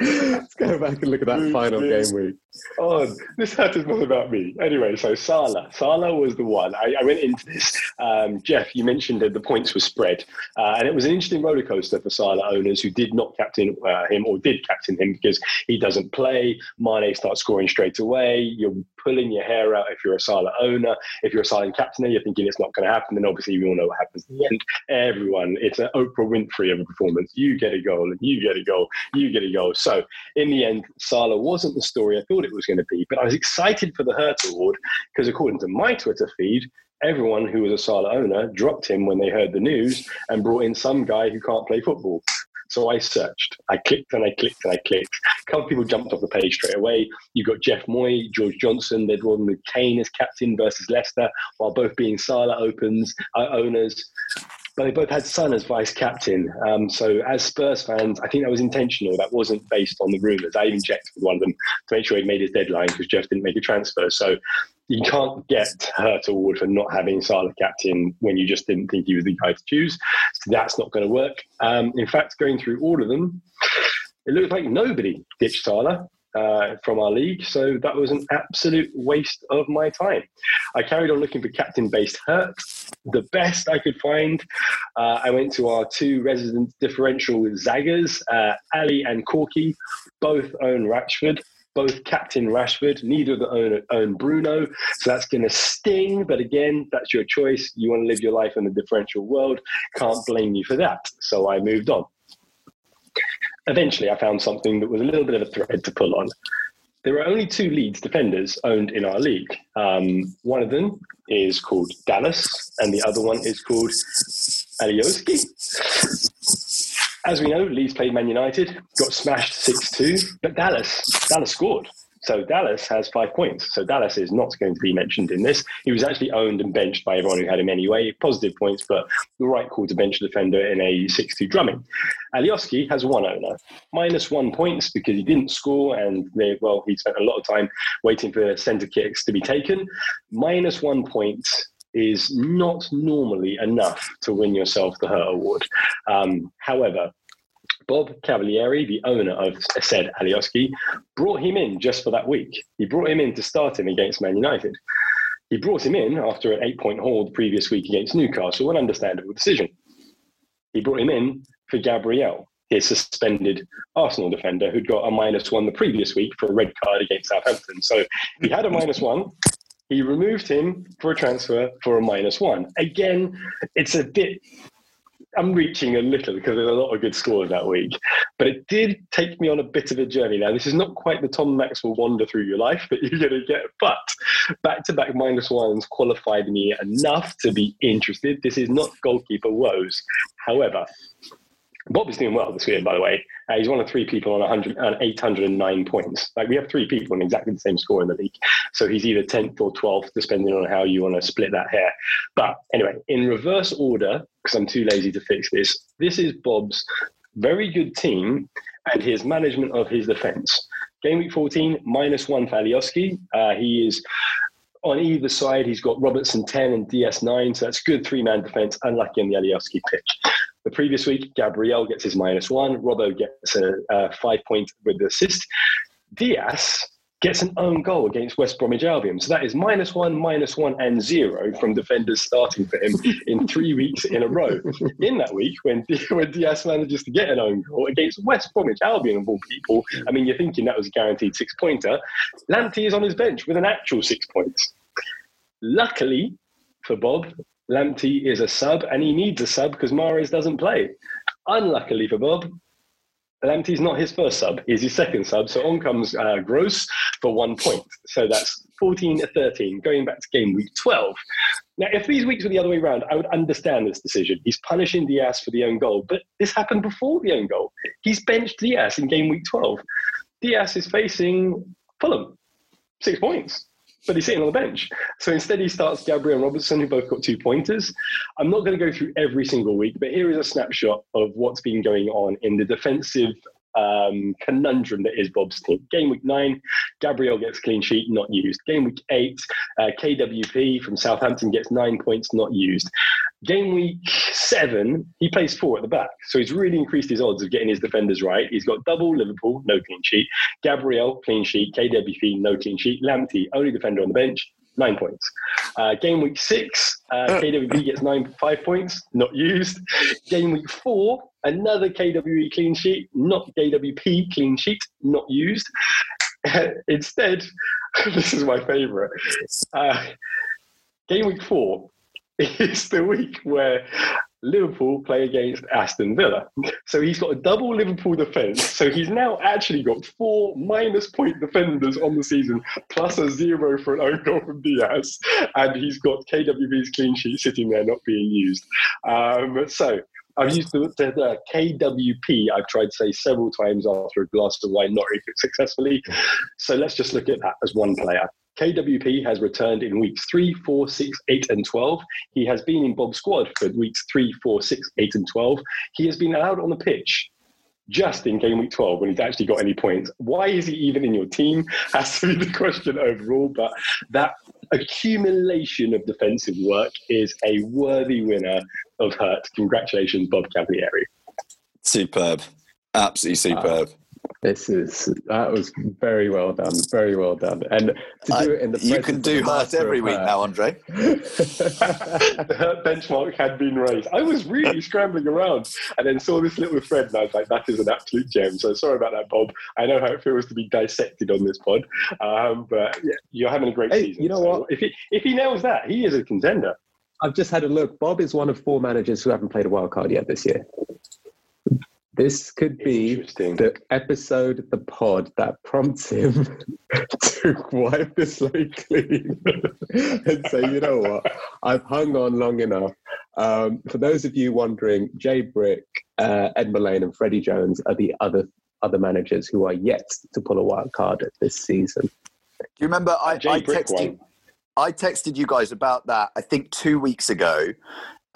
[0.00, 2.36] Let's go back and look at that final game week.
[2.80, 4.54] Oh, this hat is not about me.
[4.60, 5.68] Anyway, so Salah.
[5.72, 6.74] Salah was the one.
[6.74, 7.78] I, I went into this.
[8.00, 10.24] Um, Jeff, you mentioned that the points were spread.
[10.56, 13.76] Uh, and it was an interesting roller coaster for Salah owners who did not captain
[13.86, 16.37] uh, him or did captain him because he doesn't play.
[16.78, 18.40] Mane starts scoring straight away.
[18.40, 20.94] You're pulling your hair out if you're a Salah owner.
[21.22, 23.14] If you're a Salah captain, you're thinking it's not going to happen.
[23.14, 24.60] Then obviously, we all know what happens the end.
[24.88, 27.32] Everyone, it's an Oprah Winfrey of a performance.
[27.34, 29.74] You get a goal, and you get a goal, you get a goal.
[29.74, 30.02] So
[30.36, 33.06] in the end, Salah wasn't the story I thought it was going to be.
[33.08, 34.76] But I was excited for the Hurt Award
[35.14, 36.64] because, according to my Twitter feed,
[37.02, 40.64] everyone who was a Salah owner dropped him when they heard the news and brought
[40.64, 42.22] in some guy who can't play football.
[42.68, 43.56] So I searched.
[43.70, 45.10] I clicked and I clicked and I clicked.
[45.48, 47.08] A couple of people jumped off the page straight away.
[47.34, 49.06] You got Jeff Moy, George Johnson.
[49.06, 54.04] They'd one with Kane as captain versus Leicester, while both being Salah opens uh, owners.
[54.76, 56.52] But they both had Son as vice captain.
[56.66, 59.16] Um, so as Spurs fans, I think that was intentional.
[59.16, 60.54] That wasn't based on the rumours.
[60.54, 61.52] I even checked with one of them
[61.88, 64.08] to make sure he'd made his deadline because Jeff didn't make a transfer.
[64.10, 64.36] So
[64.88, 69.06] you can't get Hurt Award for not having Salah captain when you just didn't think
[69.06, 69.98] he was the guy to choose.
[70.34, 71.42] So that's not going to work.
[71.60, 73.42] Um, in fact, going through all of them,
[74.26, 76.08] it looked like nobody ditched Salah.
[76.36, 80.22] Uh, from our league, so that was an absolute waste of my time.
[80.76, 82.54] I carried on looking for captain-based hurt.
[83.06, 84.40] The best I could find,
[84.96, 89.74] uh, I went to our two resident differential Zaggers, uh, Ali and Corky,
[90.20, 91.40] both own Rashford
[91.78, 93.04] both captain Rashford.
[93.04, 94.66] Neither of them own, own Bruno.
[94.94, 96.24] So that's going to sting.
[96.24, 97.70] But again, that's your choice.
[97.76, 99.60] You want to live your life in the differential world.
[99.94, 101.08] Can't blame you for that.
[101.20, 102.04] So I moved on.
[103.68, 106.26] Eventually, I found something that was a little bit of a thread to pull on.
[107.04, 109.56] There are only two Leeds defenders owned in our league.
[109.76, 113.92] Um, one of them is called Dallas, and the other one is called
[114.82, 115.38] Alioski.
[117.28, 121.86] As we know, Leeds played Man United, got smashed 6 2, but Dallas, Dallas scored.
[122.22, 123.74] So Dallas has five points.
[123.74, 125.62] So Dallas is not going to be mentioned in this.
[125.84, 128.12] He was actually owned and benched by everyone who had him anyway.
[128.22, 129.06] Positive points, but
[129.38, 131.84] the right call to bench a defender in a 6-2 drumming.
[132.34, 133.58] Alioski has one owner,
[133.92, 137.46] minus one points because he didn't score and they, well, he spent a lot of
[137.46, 137.68] time
[138.04, 139.86] waiting for centre kicks to be taken.
[140.30, 141.46] Minus one point
[141.94, 145.62] is not normally enough to win yourself the Hurt Award.
[146.06, 147.12] Um, however,
[147.88, 150.70] Bob Cavalieri, the owner of said Alioski,
[151.16, 152.62] brought him in just for that week.
[152.76, 154.76] He brought him in to start him against Man United.
[155.50, 158.76] He brought him in after an eight point haul the previous week against Newcastle, an
[158.76, 159.68] understandable decision.
[160.74, 165.64] He brought him in for Gabriel, his suspended Arsenal defender who'd got a minus one
[165.64, 167.80] the previous week for a red card against Southampton.
[167.80, 168.04] So
[168.42, 169.24] he had a minus one.
[169.88, 172.66] He removed him for a transfer for a minus one.
[172.76, 173.40] Again,
[173.74, 174.42] it's a bit
[175.36, 177.92] I'm reaching a little because there's a lot of good scores that week.
[178.38, 180.38] But it did take me on a bit of a journey.
[180.38, 183.40] Now, this is not quite the Tom Maxwell wander through your life that you're going
[183.40, 183.98] to get, but
[184.62, 188.40] back to back minus ones qualified me enough to be interested.
[188.42, 190.02] This is not goalkeeper woes.
[190.46, 190.86] However,
[191.90, 193.24] Bob is doing well this year, by the way.
[193.48, 196.30] Uh, he's one of three people on 100, on 809 points.
[196.36, 198.34] Like we have three people on exactly the same score in the league.
[198.74, 201.92] So he's either 10th or 12th, depending on how you want to split that hair.
[202.36, 206.84] But anyway, in reverse order, because I'm too lazy to fix this, this is Bob's
[207.36, 208.48] very good team
[208.92, 210.66] and his management of his defense.
[211.02, 213.18] Game week 14, minus one for Alioski.
[213.32, 214.02] Uh, he is
[214.82, 218.78] on either side, he's got Robertson 10 and DS9, so that's good three man defense,
[218.82, 220.32] unlucky on the Alioski pitch.
[220.68, 224.98] The previous week, Gabriel gets his minus one, Robbo gets a, a five point with
[224.98, 225.46] the assist.
[226.12, 226.86] Dias
[227.22, 229.18] gets an own goal against West Bromwich Albion.
[229.18, 232.92] So that is minus one, minus one, and zero from defenders starting for him
[233.26, 234.60] in three weeks in a row.
[235.00, 238.82] In that week, when, when Dias manages to get an own goal against West Bromwich
[238.82, 241.98] Albion, of all people, I mean, you're thinking that was a guaranteed six pointer.
[242.50, 244.74] Lamptey is on his bench with an actual six points.
[245.62, 246.34] Luckily
[246.84, 247.32] for Bob,
[247.70, 250.90] Lamptey is a sub and he needs a sub because Mares doesn't play.
[251.46, 252.50] Unluckily for Bob,
[253.44, 255.48] Lamptey's not his first sub, he's his second sub.
[255.48, 256.86] So on comes uh, Gross
[257.20, 257.84] for one point.
[258.06, 261.14] So that's 14 to 13, going back to game week 12.
[261.76, 264.40] Now, if these weeks were the other way around, I would understand this decision.
[264.44, 267.72] He's punishing Dias for the own goal, but this happened before the own goal.
[268.02, 269.78] He's benched Dias in game week 12.
[270.40, 272.36] Dias is facing Fulham,
[273.00, 273.67] six points
[274.08, 274.88] but he's sitting on the bench.
[275.20, 277.94] So instead, he starts Gabriel and Robertson, who both got two pointers.
[278.38, 281.30] I'm not going to go through every single week, but here is a snapshot of
[281.34, 283.34] what's been going on in the defensive
[283.76, 285.86] um, conundrum that is Bob's team.
[285.90, 286.60] Game week nine,
[287.00, 288.60] Gabriel gets clean sheet, not used.
[288.66, 289.38] Game week eight,
[289.78, 292.90] uh, KWP from Southampton gets nine points, not used.
[293.44, 293.98] Game week
[294.32, 296.10] seven, he plays four at the back.
[296.28, 298.48] So he's really increased his odds of getting his defenders right.
[298.50, 300.26] He's got double Liverpool, no clean sheet.
[300.62, 301.74] Gabriel, clean sheet.
[301.74, 303.02] KWP, no clean sheet.
[303.02, 305.30] Lamptey, only defender on the bench nine points.
[305.76, 309.78] Uh, game week six, uh, KWP gets nine five points, not used.
[310.30, 315.66] Game week four, another KWE clean sheet, not KWP clean sheet, not used.
[316.88, 317.44] Instead,
[318.14, 319.10] this is my favourite.
[319.72, 320.06] Uh,
[321.08, 321.90] game week four
[322.38, 323.84] is the week where
[324.42, 326.46] Liverpool play against Aston Villa.
[326.86, 328.62] So he's got a double Liverpool defence.
[328.62, 333.76] So he's now actually got four minus point defenders on the season, plus a zero
[333.82, 335.18] for an own goal from Dias.
[335.56, 338.64] And he's got KWB's clean sheet sitting there not being used.
[339.08, 339.98] Um, so
[340.36, 344.56] I've used the, the, the, KWP, I've tried to say several times after a glass
[344.62, 346.00] of wine, not successfully.
[346.58, 348.28] So let's just look at that as one player.
[348.58, 352.02] KWP has returned in weeks three, four, six, eight, and 12.
[352.32, 355.60] He has been in Bob's squad for weeks three, four, six, eight, and 12.
[355.94, 357.30] He has been allowed on the pitch
[357.88, 360.10] just in game week 12 when he's actually got any points.
[360.18, 361.64] Why is he even in your team?
[361.92, 363.48] Has to be the question overall.
[363.48, 363.72] But
[364.10, 364.32] that
[364.72, 368.60] accumulation of defensive work is a worthy winner
[369.00, 369.48] of Hurt.
[369.54, 371.06] Congratulations, Bob Cavalieri.
[371.82, 372.42] Superb.
[372.94, 373.90] Absolutely superb.
[374.40, 377.88] This is that was very well done, very well done, and
[378.26, 380.76] to do it in the you can do Hurt every week now, Andre.
[380.86, 384.06] the Hurt benchmark had been raised.
[384.12, 387.48] I was really scrambling around, and then saw this little thread, and I was like,
[387.48, 389.52] "That is an absolute gem." So sorry about that, Bob.
[389.76, 391.84] I know how it feels to be dissected on this pod,
[392.20, 394.22] um, but yeah, you're having a great hey, season.
[394.22, 394.66] You know so what?
[394.70, 396.76] If he if he nails that, he is a contender.
[397.22, 397.98] I've just had a look.
[397.98, 400.64] Bob is one of four managers who haven't played a wild card yet this year.
[402.18, 406.32] This could be the episode of the pod that prompts him
[407.22, 409.40] to wipe the slate clean
[410.26, 412.90] and say, you know what, I've hung on long enough.
[413.36, 415.84] Um, for those of you wondering, Jay Brick,
[416.18, 418.48] uh, Ed Mullane, and Freddie Jones are the other
[418.82, 422.02] other managers who are yet to pull a wild card this season.
[422.02, 424.18] Do you remember I, I texted
[424.76, 427.68] I texted you guys about that I think two weeks ago,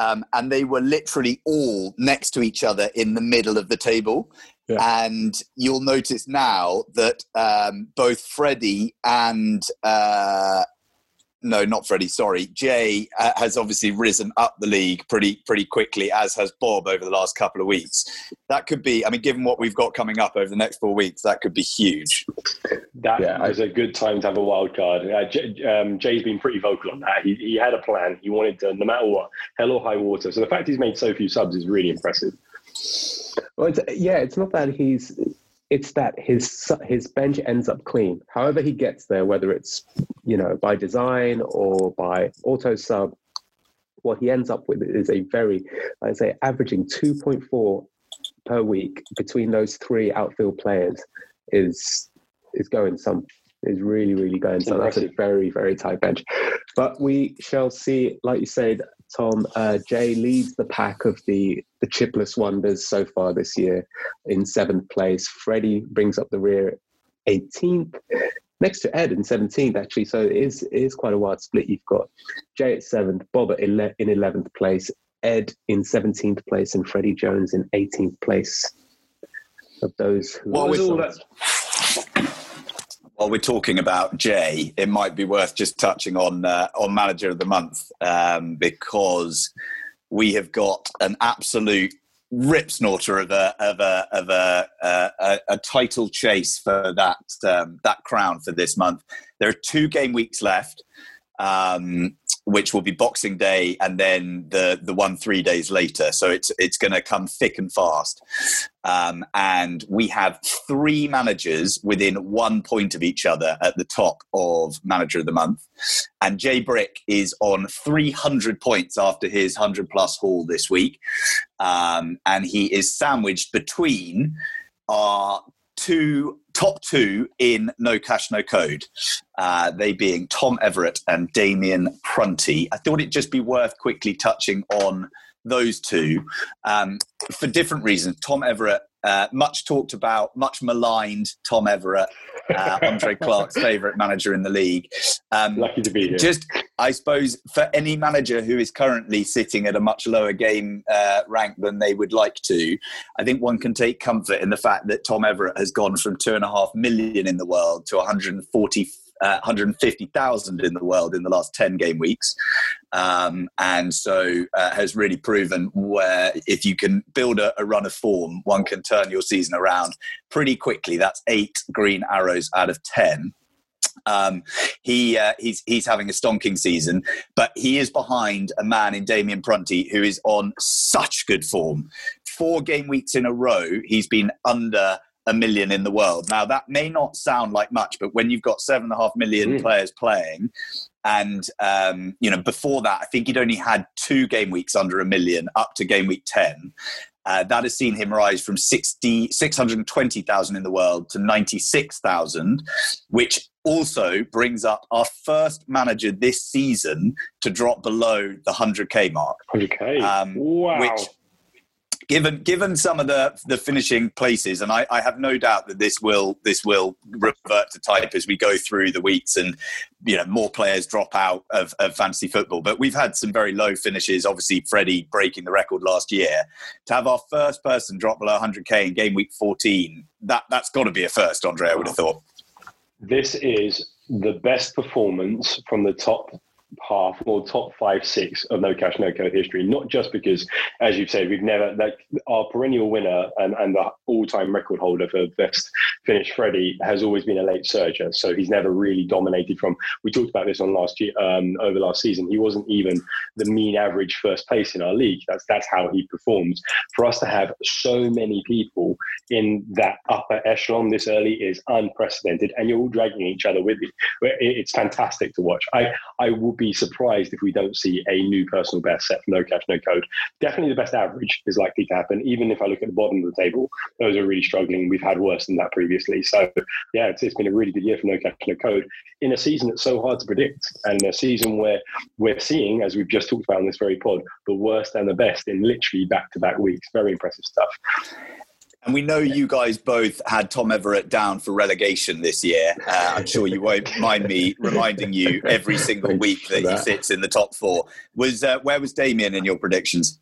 [0.02, 3.76] um, and they were literally all next to each other in the middle of the
[3.76, 4.30] table.
[4.68, 5.04] Yeah.
[5.04, 10.64] And you'll notice now that um, both Freddie and uh,
[11.42, 12.08] no, not Freddie.
[12.08, 16.86] Sorry, Jay uh, has obviously risen up the league pretty pretty quickly, as has Bob
[16.86, 18.04] over the last couple of weeks.
[18.48, 19.04] That could be.
[19.04, 21.54] I mean, given what we've got coming up over the next four weeks, that could
[21.54, 22.26] be huge.
[22.94, 25.10] That yeah, is a good time to have a wild card.
[25.10, 27.22] Uh, J, um, Jay's been pretty vocal on that.
[27.24, 28.18] He, he had a plan.
[28.22, 30.30] He wanted to, no matter what, hell or high water.
[30.30, 32.34] So the fact he's made so few subs is really impressive.
[33.56, 35.18] Well, it's, yeah, it's not that he's
[35.72, 38.20] it's that his his bench ends up clean.
[38.28, 39.82] However he gets there, whether it's
[40.22, 43.14] you know by design or by auto sub,
[44.02, 45.64] what he ends up with is a very,
[46.04, 47.86] I'd say, averaging two point four
[48.44, 51.02] per week between those three outfield players
[51.52, 52.10] is
[52.52, 53.24] is going some
[53.62, 54.78] is really really going some.
[54.78, 56.22] That's a very very tight bench,
[56.76, 58.18] but we shall see.
[58.22, 58.82] Like you said,
[59.16, 63.86] Tom, uh, Jay leads the pack of the, the chipless wonders so far this year
[64.26, 65.28] in seventh place.
[65.28, 66.78] Freddie brings up the rear
[67.28, 67.94] 18th,
[68.60, 70.04] next to Ed in 17th, actually.
[70.06, 71.68] So it is, it is quite a wide split.
[71.68, 72.08] You've got
[72.56, 74.90] Jay at seventh, Bob at ele- in 11th place,
[75.24, 78.64] Ed in 17th place, and Freddie Jones in 18th place.
[79.82, 81.18] Of those who what was all that?
[83.16, 87.30] while we're talking about Jay, it might be worth just touching on uh, on manager
[87.30, 89.52] of the month um, because
[90.12, 91.94] we have got an absolute
[92.30, 97.16] rip snorter of a of a of a, a, a title chase for that
[97.48, 99.02] um, that crown for this month.
[99.40, 100.84] There are two game weeks left.
[101.38, 102.16] Um,
[102.52, 106.12] which will be Boxing Day and then the the one three days later.
[106.12, 108.22] So it's it's going to come thick and fast.
[108.84, 114.22] Um, and we have three managers within one point of each other at the top
[114.34, 115.66] of Manager of the Month.
[116.20, 120.98] And Jay Brick is on 300 points after his 100 plus haul this week.
[121.60, 124.34] Um, and he is sandwiched between
[124.88, 125.42] our
[125.76, 128.84] two top two in No Cash No Code,
[129.38, 132.68] uh, they being Tom Everett and Damien Prunty.
[132.72, 135.10] I thought it'd just be worth quickly touching on
[135.44, 136.24] those two
[136.64, 136.98] um,
[137.32, 138.16] for different reasons.
[138.20, 142.08] Tom Everett, uh, much talked about, much maligned Tom Everett,
[142.54, 144.88] uh, Andre Clark's favourite manager in the league.
[145.30, 146.18] Um, Lucky to be here.
[146.18, 146.46] Just,
[146.78, 151.22] I suppose, for any manager who is currently sitting at a much lower game uh,
[151.28, 152.78] rank than they would like to,
[153.18, 156.16] I think one can take comfort in the fact that Tom Everett has gone from
[156.16, 158.88] two and a half million in the world to 140
[159.22, 162.34] uh, 150,000 in the world in the last 10 game weeks.
[162.92, 167.86] Um, and so uh, has really proven where if you can build a, a, run
[167.86, 169.96] of form, one can turn your season around
[170.30, 170.96] pretty quickly.
[170.96, 173.32] That's eight green arrows out of 10.
[174.06, 174.42] Um,
[174.82, 177.02] he uh, he's he's having a stonking season,
[177.36, 181.88] but he is behind a man in Damien Prunty who is on such good form.
[182.26, 186.28] Four game weeks in a row, he's been under a million in the world.
[186.28, 189.12] Now, that may not sound like much, but when you've got seven and a half
[189.16, 189.62] million mm.
[189.62, 190.50] players playing,
[191.04, 195.00] and um, you know before that, I think he'd only had two game weeks under
[195.00, 196.72] a million up to game week ten.
[197.24, 202.62] Uh, that has seen him rise from 60, 620,000 in the world to 96,000,
[203.10, 209.36] which also brings up our first manager this season to drop below the 100k mark.
[209.54, 210.02] 100k.
[210.02, 210.80] Um, wow.
[210.80, 211.08] Which
[212.12, 215.78] given given some of the the finishing places, and I, I, have no doubt that
[215.78, 219.56] this will this will revert to type as we go through the weeks, and
[220.04, 222.60] you know more players drop out of, of fantasy football.
[222.60, 224.26] But we've had some very low finishes.
[224.26, 226.44] Obviously, Freddie breaking the record last year.
[226.86, 230.84] To have our first person drop below 100k in game week 14, that that's got
[230.84, 231.70] to be a first, Andre.
[231.70, 232.22] I would have thought.
[233.00, 236.30] This is the best performance from the top
[236.80, 239.62] half or top five, six of no cash, no code history.
[239.62, 240.46] Not just because,
[240.80, 241.94] as you've said, we've never like
[242.26, 245.70] our perennial winner and, and the all-time record holder for best
[246.06, 248.14] finish, Freddie, has always been a late surger.
[248.14, 249.76] So he's never really dominated from.
[250.02, 252.30] We talked about this on last year, um, over last season.
[252.30, 253.00] He wasn't even
[253.36, 255.20] the mean average first place in our league.
[255.28, 256.62] That's that's how he performs.
[256.94, 258.96] For us to have so many people
[259.30, 263.78] in that upper echelon this early is unprecedented, and you're all dragging each other with
[263.80, 263.90] you.
[264.22, 265.64] It's fantastic to watch.
[265.74, 269.30] I I will be surprised if we don't see a new personal best set for
[269.30, 270.04] no cash, no code.
[270.42, 272.20] Definitely the best average is likely to happen.
[272.26, 274.90] Even if I look at the bottom of the table, those are really struggling.
[274.90, 276.22] We've had worse than that previously.
[276.22, 276.52] So
[276.92, 278.86] yeah, it's, it's been a really good year for no cash, no code
[279.22, 281.80] in a season that's so hard to predict and a season where
[282.18, 285.14] we're seeing, as we've just talked about in this very pod, the worst and the
[285.14, 286.88] best in literally back to back weeks.
[286.92, 287.68] Very impressive stuff.
[288.84, 292.74] And we know you guys both had Tom Everett down for relegation this year.
[292.84, 296.78] Uh, I'm sure you won't mind me reminding you every single week that, that, he
[296.78, 297.86] sits in the top four.
[298.16, 300.18] Was uh, where was Damien in your predictions?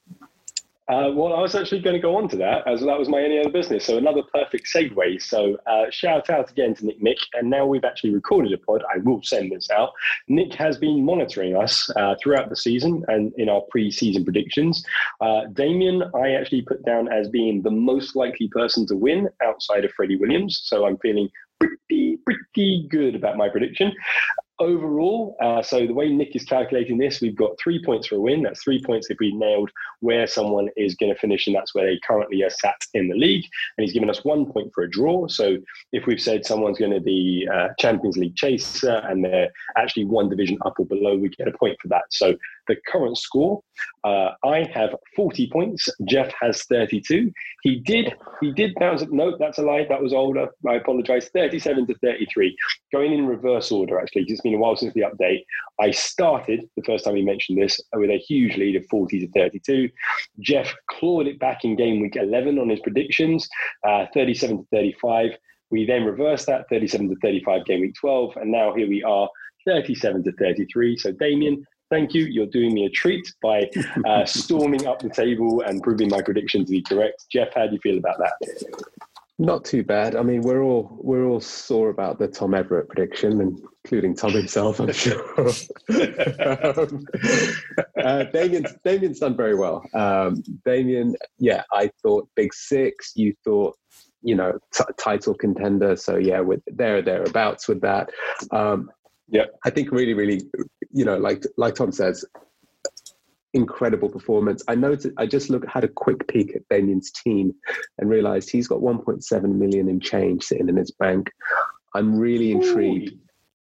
[0.91, 3.21] Uh, well, I was actually going to go on to that, as that was my
[3.23, 3.85] only other business.
[3.85, 5.23] So another perfect segue.
[5.23, 7.19] So uh, shout out again to Nick Nick.
[7.35, 8.83] And now we've actually recorded a pod.
[8.93, 9.93] I will send this out.
[10.27, 14.85] Nick has been monitoring us uh, throughout the season and in our pre-season predictions.
[15.21, 19.85] Uh, Damien, I actually put down as being the most likely person to win outside
[19.85, 20.61] of Freddie Williams.
[20.65, 21.29] So I'm feeling
[21.61, 23.93] pretty pretty good about my prediction
[24.61, 28.21] overall, uh, so the way Nick is calculating this, we've got three points for a
[28.21, 28.43] win.
[28.43, 31.87] That's three points if we nailed where someone is going to finish, and that's where
[31.87, 33.45] they currently are sat in the league.
[33.77, 35.27] And he's given us one point for a draw.
[35.27, 35.59] So
[35.93, 40.29] if we've said someone's going to be uh, Champions League chaser and they're actually one
[40.29, 42.05] division up or below, we get a point for that.
[42.11, 42.37] So
[42.69, 43.63] the current score,
[44.05, 45.89] uh, I have 40 points.
[46.05, 47.33] Jeff has 32.
[47.63, 49.05] He did he did bounce.
[49.11, 49.87] No, that's a lie.
[49.89, 50.49] That was older.
[50.69, 51.29] I apologise.
[51.29, 52.57] 37 to 33.
[52.93, 54.25] Going in reverse order actually.
[54.29, 55.45] It's been a while since the update.
[55.81, 59.33] I started the first time he mentioned this with a huge lead of 40 to
[59.33, 59.89] 32.
[60.41, 63.49] Jeff clawed it back in game week 11 on his predictions,
[63.87, 65.37] uh, 37 to 35.
[65.71, 69.29] We then reversed that 37 to 35 game week 12, and now here we are
[69.67, 70.97] 37 to 33.
[70.97, 72.25] So, Damien, thank you.
[72.25, 73.69] You're doing me a treat by
[74.07, 77.27] uh, storming up the table and proving my prediction to be correct.
[77.31, 78.33] Jeff, how do you feel about that?
[79.39, 80.17] Not too bad.
[80.17, 84.81] I mean, we're all we're all sore about the Tom Everett prediction, including Tom himself,
[84.81, 85.25] I'm sure.
[85.89, 87.07] um,
[88.05, 89.83] uh, Damien's, Damien's done very well.
[89.95, 93.13] Um, Damien, yeah, I thought Big Six.
[93.17, 93.79] You thought,
[94.21, 95.97] you know, t- title contender.
[95.97, 98.11] So yeah, with there thereabouts with that.
[98.51, 98.91] Um,
[99.31, 100.43] yeah, I think really, really,
[100.93, 102.25] you know, like like Tom says,
[103.55, 104.63] incredible performance.
[104.69, 105.09] I noticed.
[105.17, 107.55] I just looked had a quick peek at Damien's team
[107.99, 111.31] and realized he's got 1.7 million in change sitting in his bank.
[111.95, 113.19] I'm really intrigued Ooh.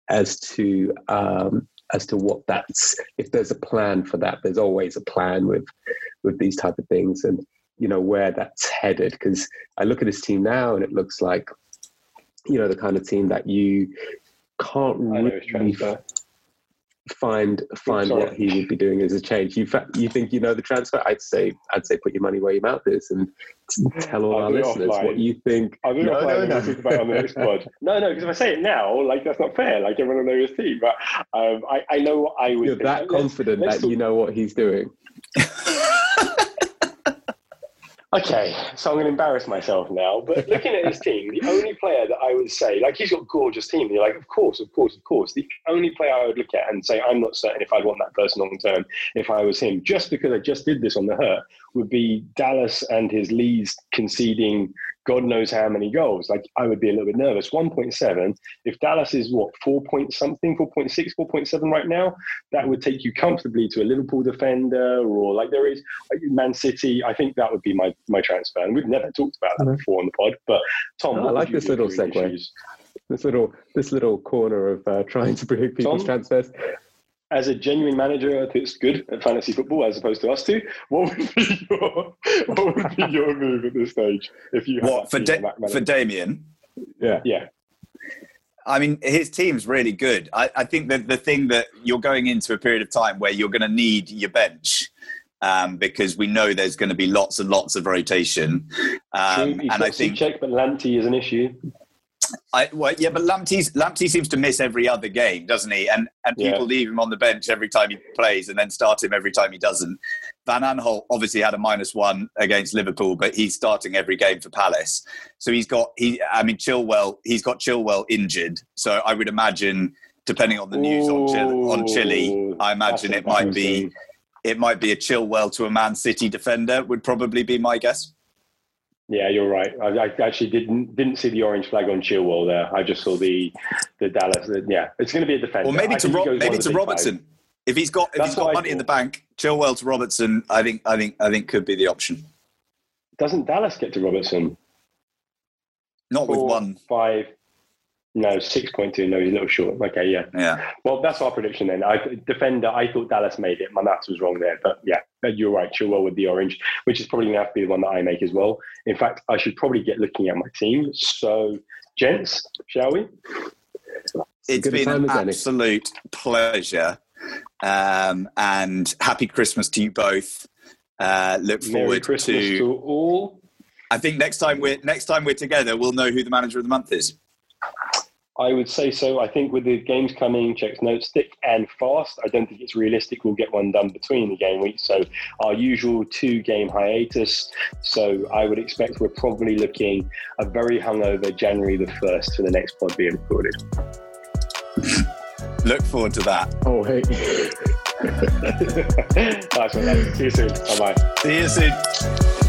[0.09, 2.95] as to um, as to what that's.
[3.17, 5.65] If there's a plan for that, there's always a plan with
[6.23, 7.45] with these type of things, and
[7.77, 9.11] you know where that's headed.
[9.11, 9.47] Because
[9.77, 11.49] I look at his team now, and it looks like
[12.47, 13.87] you know the kind of team that you
[14.61, 15.65] can't really
[17.15, 19.57] find find what he would be doing as a change.
[19.57, 21.01] You you think you know the transfer?
[21.05, 23.27] I'd say I'd say put your money where your mouth is and
[23.99, 25.05] tell all our listeners offline.
[25.05, 25.79] what you think.
[25.83, 26.61] I'll do no, no, no.
[26.61, 27.67] Talk about on the next pod.
[27.81, 29.79] No, no, because if I say it now, like that's not fair.
[29.79, 30.95] Like everyone will know his team, but
[31.37, 32.65] um, I I know what I would.
[32.65, 32.83] You're think.
[32.83, 34.89] that confident let's, let's that talk- you know what he's doing.
[38.13, 40.19] Okay, so I'm going to embarrass myself now.
[40.19, 43.21] But looking at his team, the only player that I would say, like, he's got
[43.21, 43.83] a gorgeous team.
[43.83, 45.31] And you're like, of course, of course, of course.
[45.31, 47.99] The only player I would look at and say, I'm not certain if I'd want
[47.99, 48.85] that person long term
[49.15, 51.43] if I was him, just because I just did this on the hurt,
[51.73, 54.73] would be Dallas and his Leeds conceding
[55.07, 56.29] God knows how many goals.
[56.29, 57.49] Like I would be a little bit nervous.
[57.49, 58.35] 1.7.
[58.65, 62.15] If Dallas is what four point something, 4.6, 4.7 right now,
[62.51, 65.81] that would take you comfortably to a Liverpool defender or like there is
[66.21, 67.03] Man City.
[67.03, 68.59] I think that would be my my transfer.
[68.59, 69.75] And we've never talked about that mm-hmm.
[69.75, 70.35] before on the pod.
[70.47, 70.61] But
[71.01, 72.15] Tom, I like this little segue.
[72.15, 72.51] Issues?
[73.09, 76.05] This little this little corner of uh, trying to predict people's Tom?
[76.05, 76.51] transfers
[77.31, 81.17] as a genuine manager that's good at fantasy football as opposed to us two, what
[81.17, 82.15] would be your
[82.47, 86.45] what would be your move at this stage if you what for da- for Damien?
[86.99, 87.47] Yeah, yeah.
[88.65, 90.29] I mean, his team's really good.
[90.33, 93.31] I, I think that the thing that you're going into a period of time where
[93.31, 94.89] you're going to need your bench.
[95.43, 98.69] Um, because we know there's going to be lots and lots of rotation,
[99.13, 101.51] um, and I think check, but Lamptey is an issue.
[102.53, 105.89] I, well, yeah, but Lamptey Lamptey seems to miss every other game, doesn't he?
[105.89, 106.65] And and people yeah.
[106.65, 109.51] leave him on the bench every time he plays, and then start him every time
[109.51, 109.99] he doesn't.
[110.45, 114.49] Van Aanholt obviously had a minus one against Liverpool, but he's starting every game for
[114.49, 115.05] Palace.
[115.37, 116.21] So he's got he.
[116.31, 117.17] I mean, Chilwell.
[117.23, 118.59] He's got Chilwell injured.
[118.75, 119.93] So I would imagine,
[120.25, 123.91] depending on the news Ooh, on Chile, on Chile, I imagine it might be
[124.43, 126.83] it might be a Chilwell to a Man City defender.
[126.83, 128.13] Would probably be my guess.
[129.11, 129.73] Yeah, you're right.
[129.81, 132.73] I, I, actually didn't didn't see the orange flag on Chilwell there.
[132.73, 133.51] I just saw the
[133.99, 134.47] the Dallas.
[134.47, 135.67] The, yeah, it's going to be a defender.
[135.67, 136.07] Or maybe to
[136.37, 137.17] maybe to Robertson.
[137.17, 137.25] Five.
[137.65, 140.43] If he's got if That's he's got money in the bank, Chilwell to Robertson.
[140.49, 142.23] I think I think I think could be the option.
[143.17, 144.55] Doesn't Dallas get to Robertson?
[146.09, 147.25] Not Four, with one five.
[148.13, 149.07] No, six point two.
[149.07, 149.81] No, he's a little short.
[149.81, 150.71] Okay, yeah, yeah.
[150.83, 151.83] Well, that's our prediction then.
[151.83, 151.97] I
[152.27, 152.67] defender.
[152.67, 153.71] I thought Dallas made it.
[153.71, 155.71] My maths was wrong there, but yeah, you're right.
[155.71, 157.87] Chilwell with the orange, which is probably going to have to be the one that
[157.87, 158.59] I make as well.
[158.85, 160.93] In fact, I should probably get looking at my team.
[160.93, 161.57] So,
[161.97, 163.07] gents, shall we?
[164.49, 166.97] It's been an absolute pleasure,
[167.63, 170.47] um, and happy Christmas to you both.
[170.99, 173.41] Uh, look Merry forward Christmas to, to all
[173.91, 176.63] I think next time we're next time we're together, we'll know who the manager of
[176.63, 177.15] the month is.
[178.41, 179.19] I would say so.
[179.19, 182.19] I think with the games coming, checks notes thick and fast.
[182.23, 184.83] I don't think it's realistic we'll get one done between the game weeks.
[184.83, 185.03] So
[185.39, 187.51] our usual two game hiatus.
[187.81, 192.51] So I would expect we're probably looking a very hungover January the first for the
[192.51, 193.53] next pod being recorded.
[195.65, 196.55] Look forward to that.
[196.65, 197.01] Oh hey.
[199.57, 200.15] nice one.
[200.15, 200.49] See you soon.
[200.49, 201.13] Bye bye.
[201.21, 202.40] See you soon.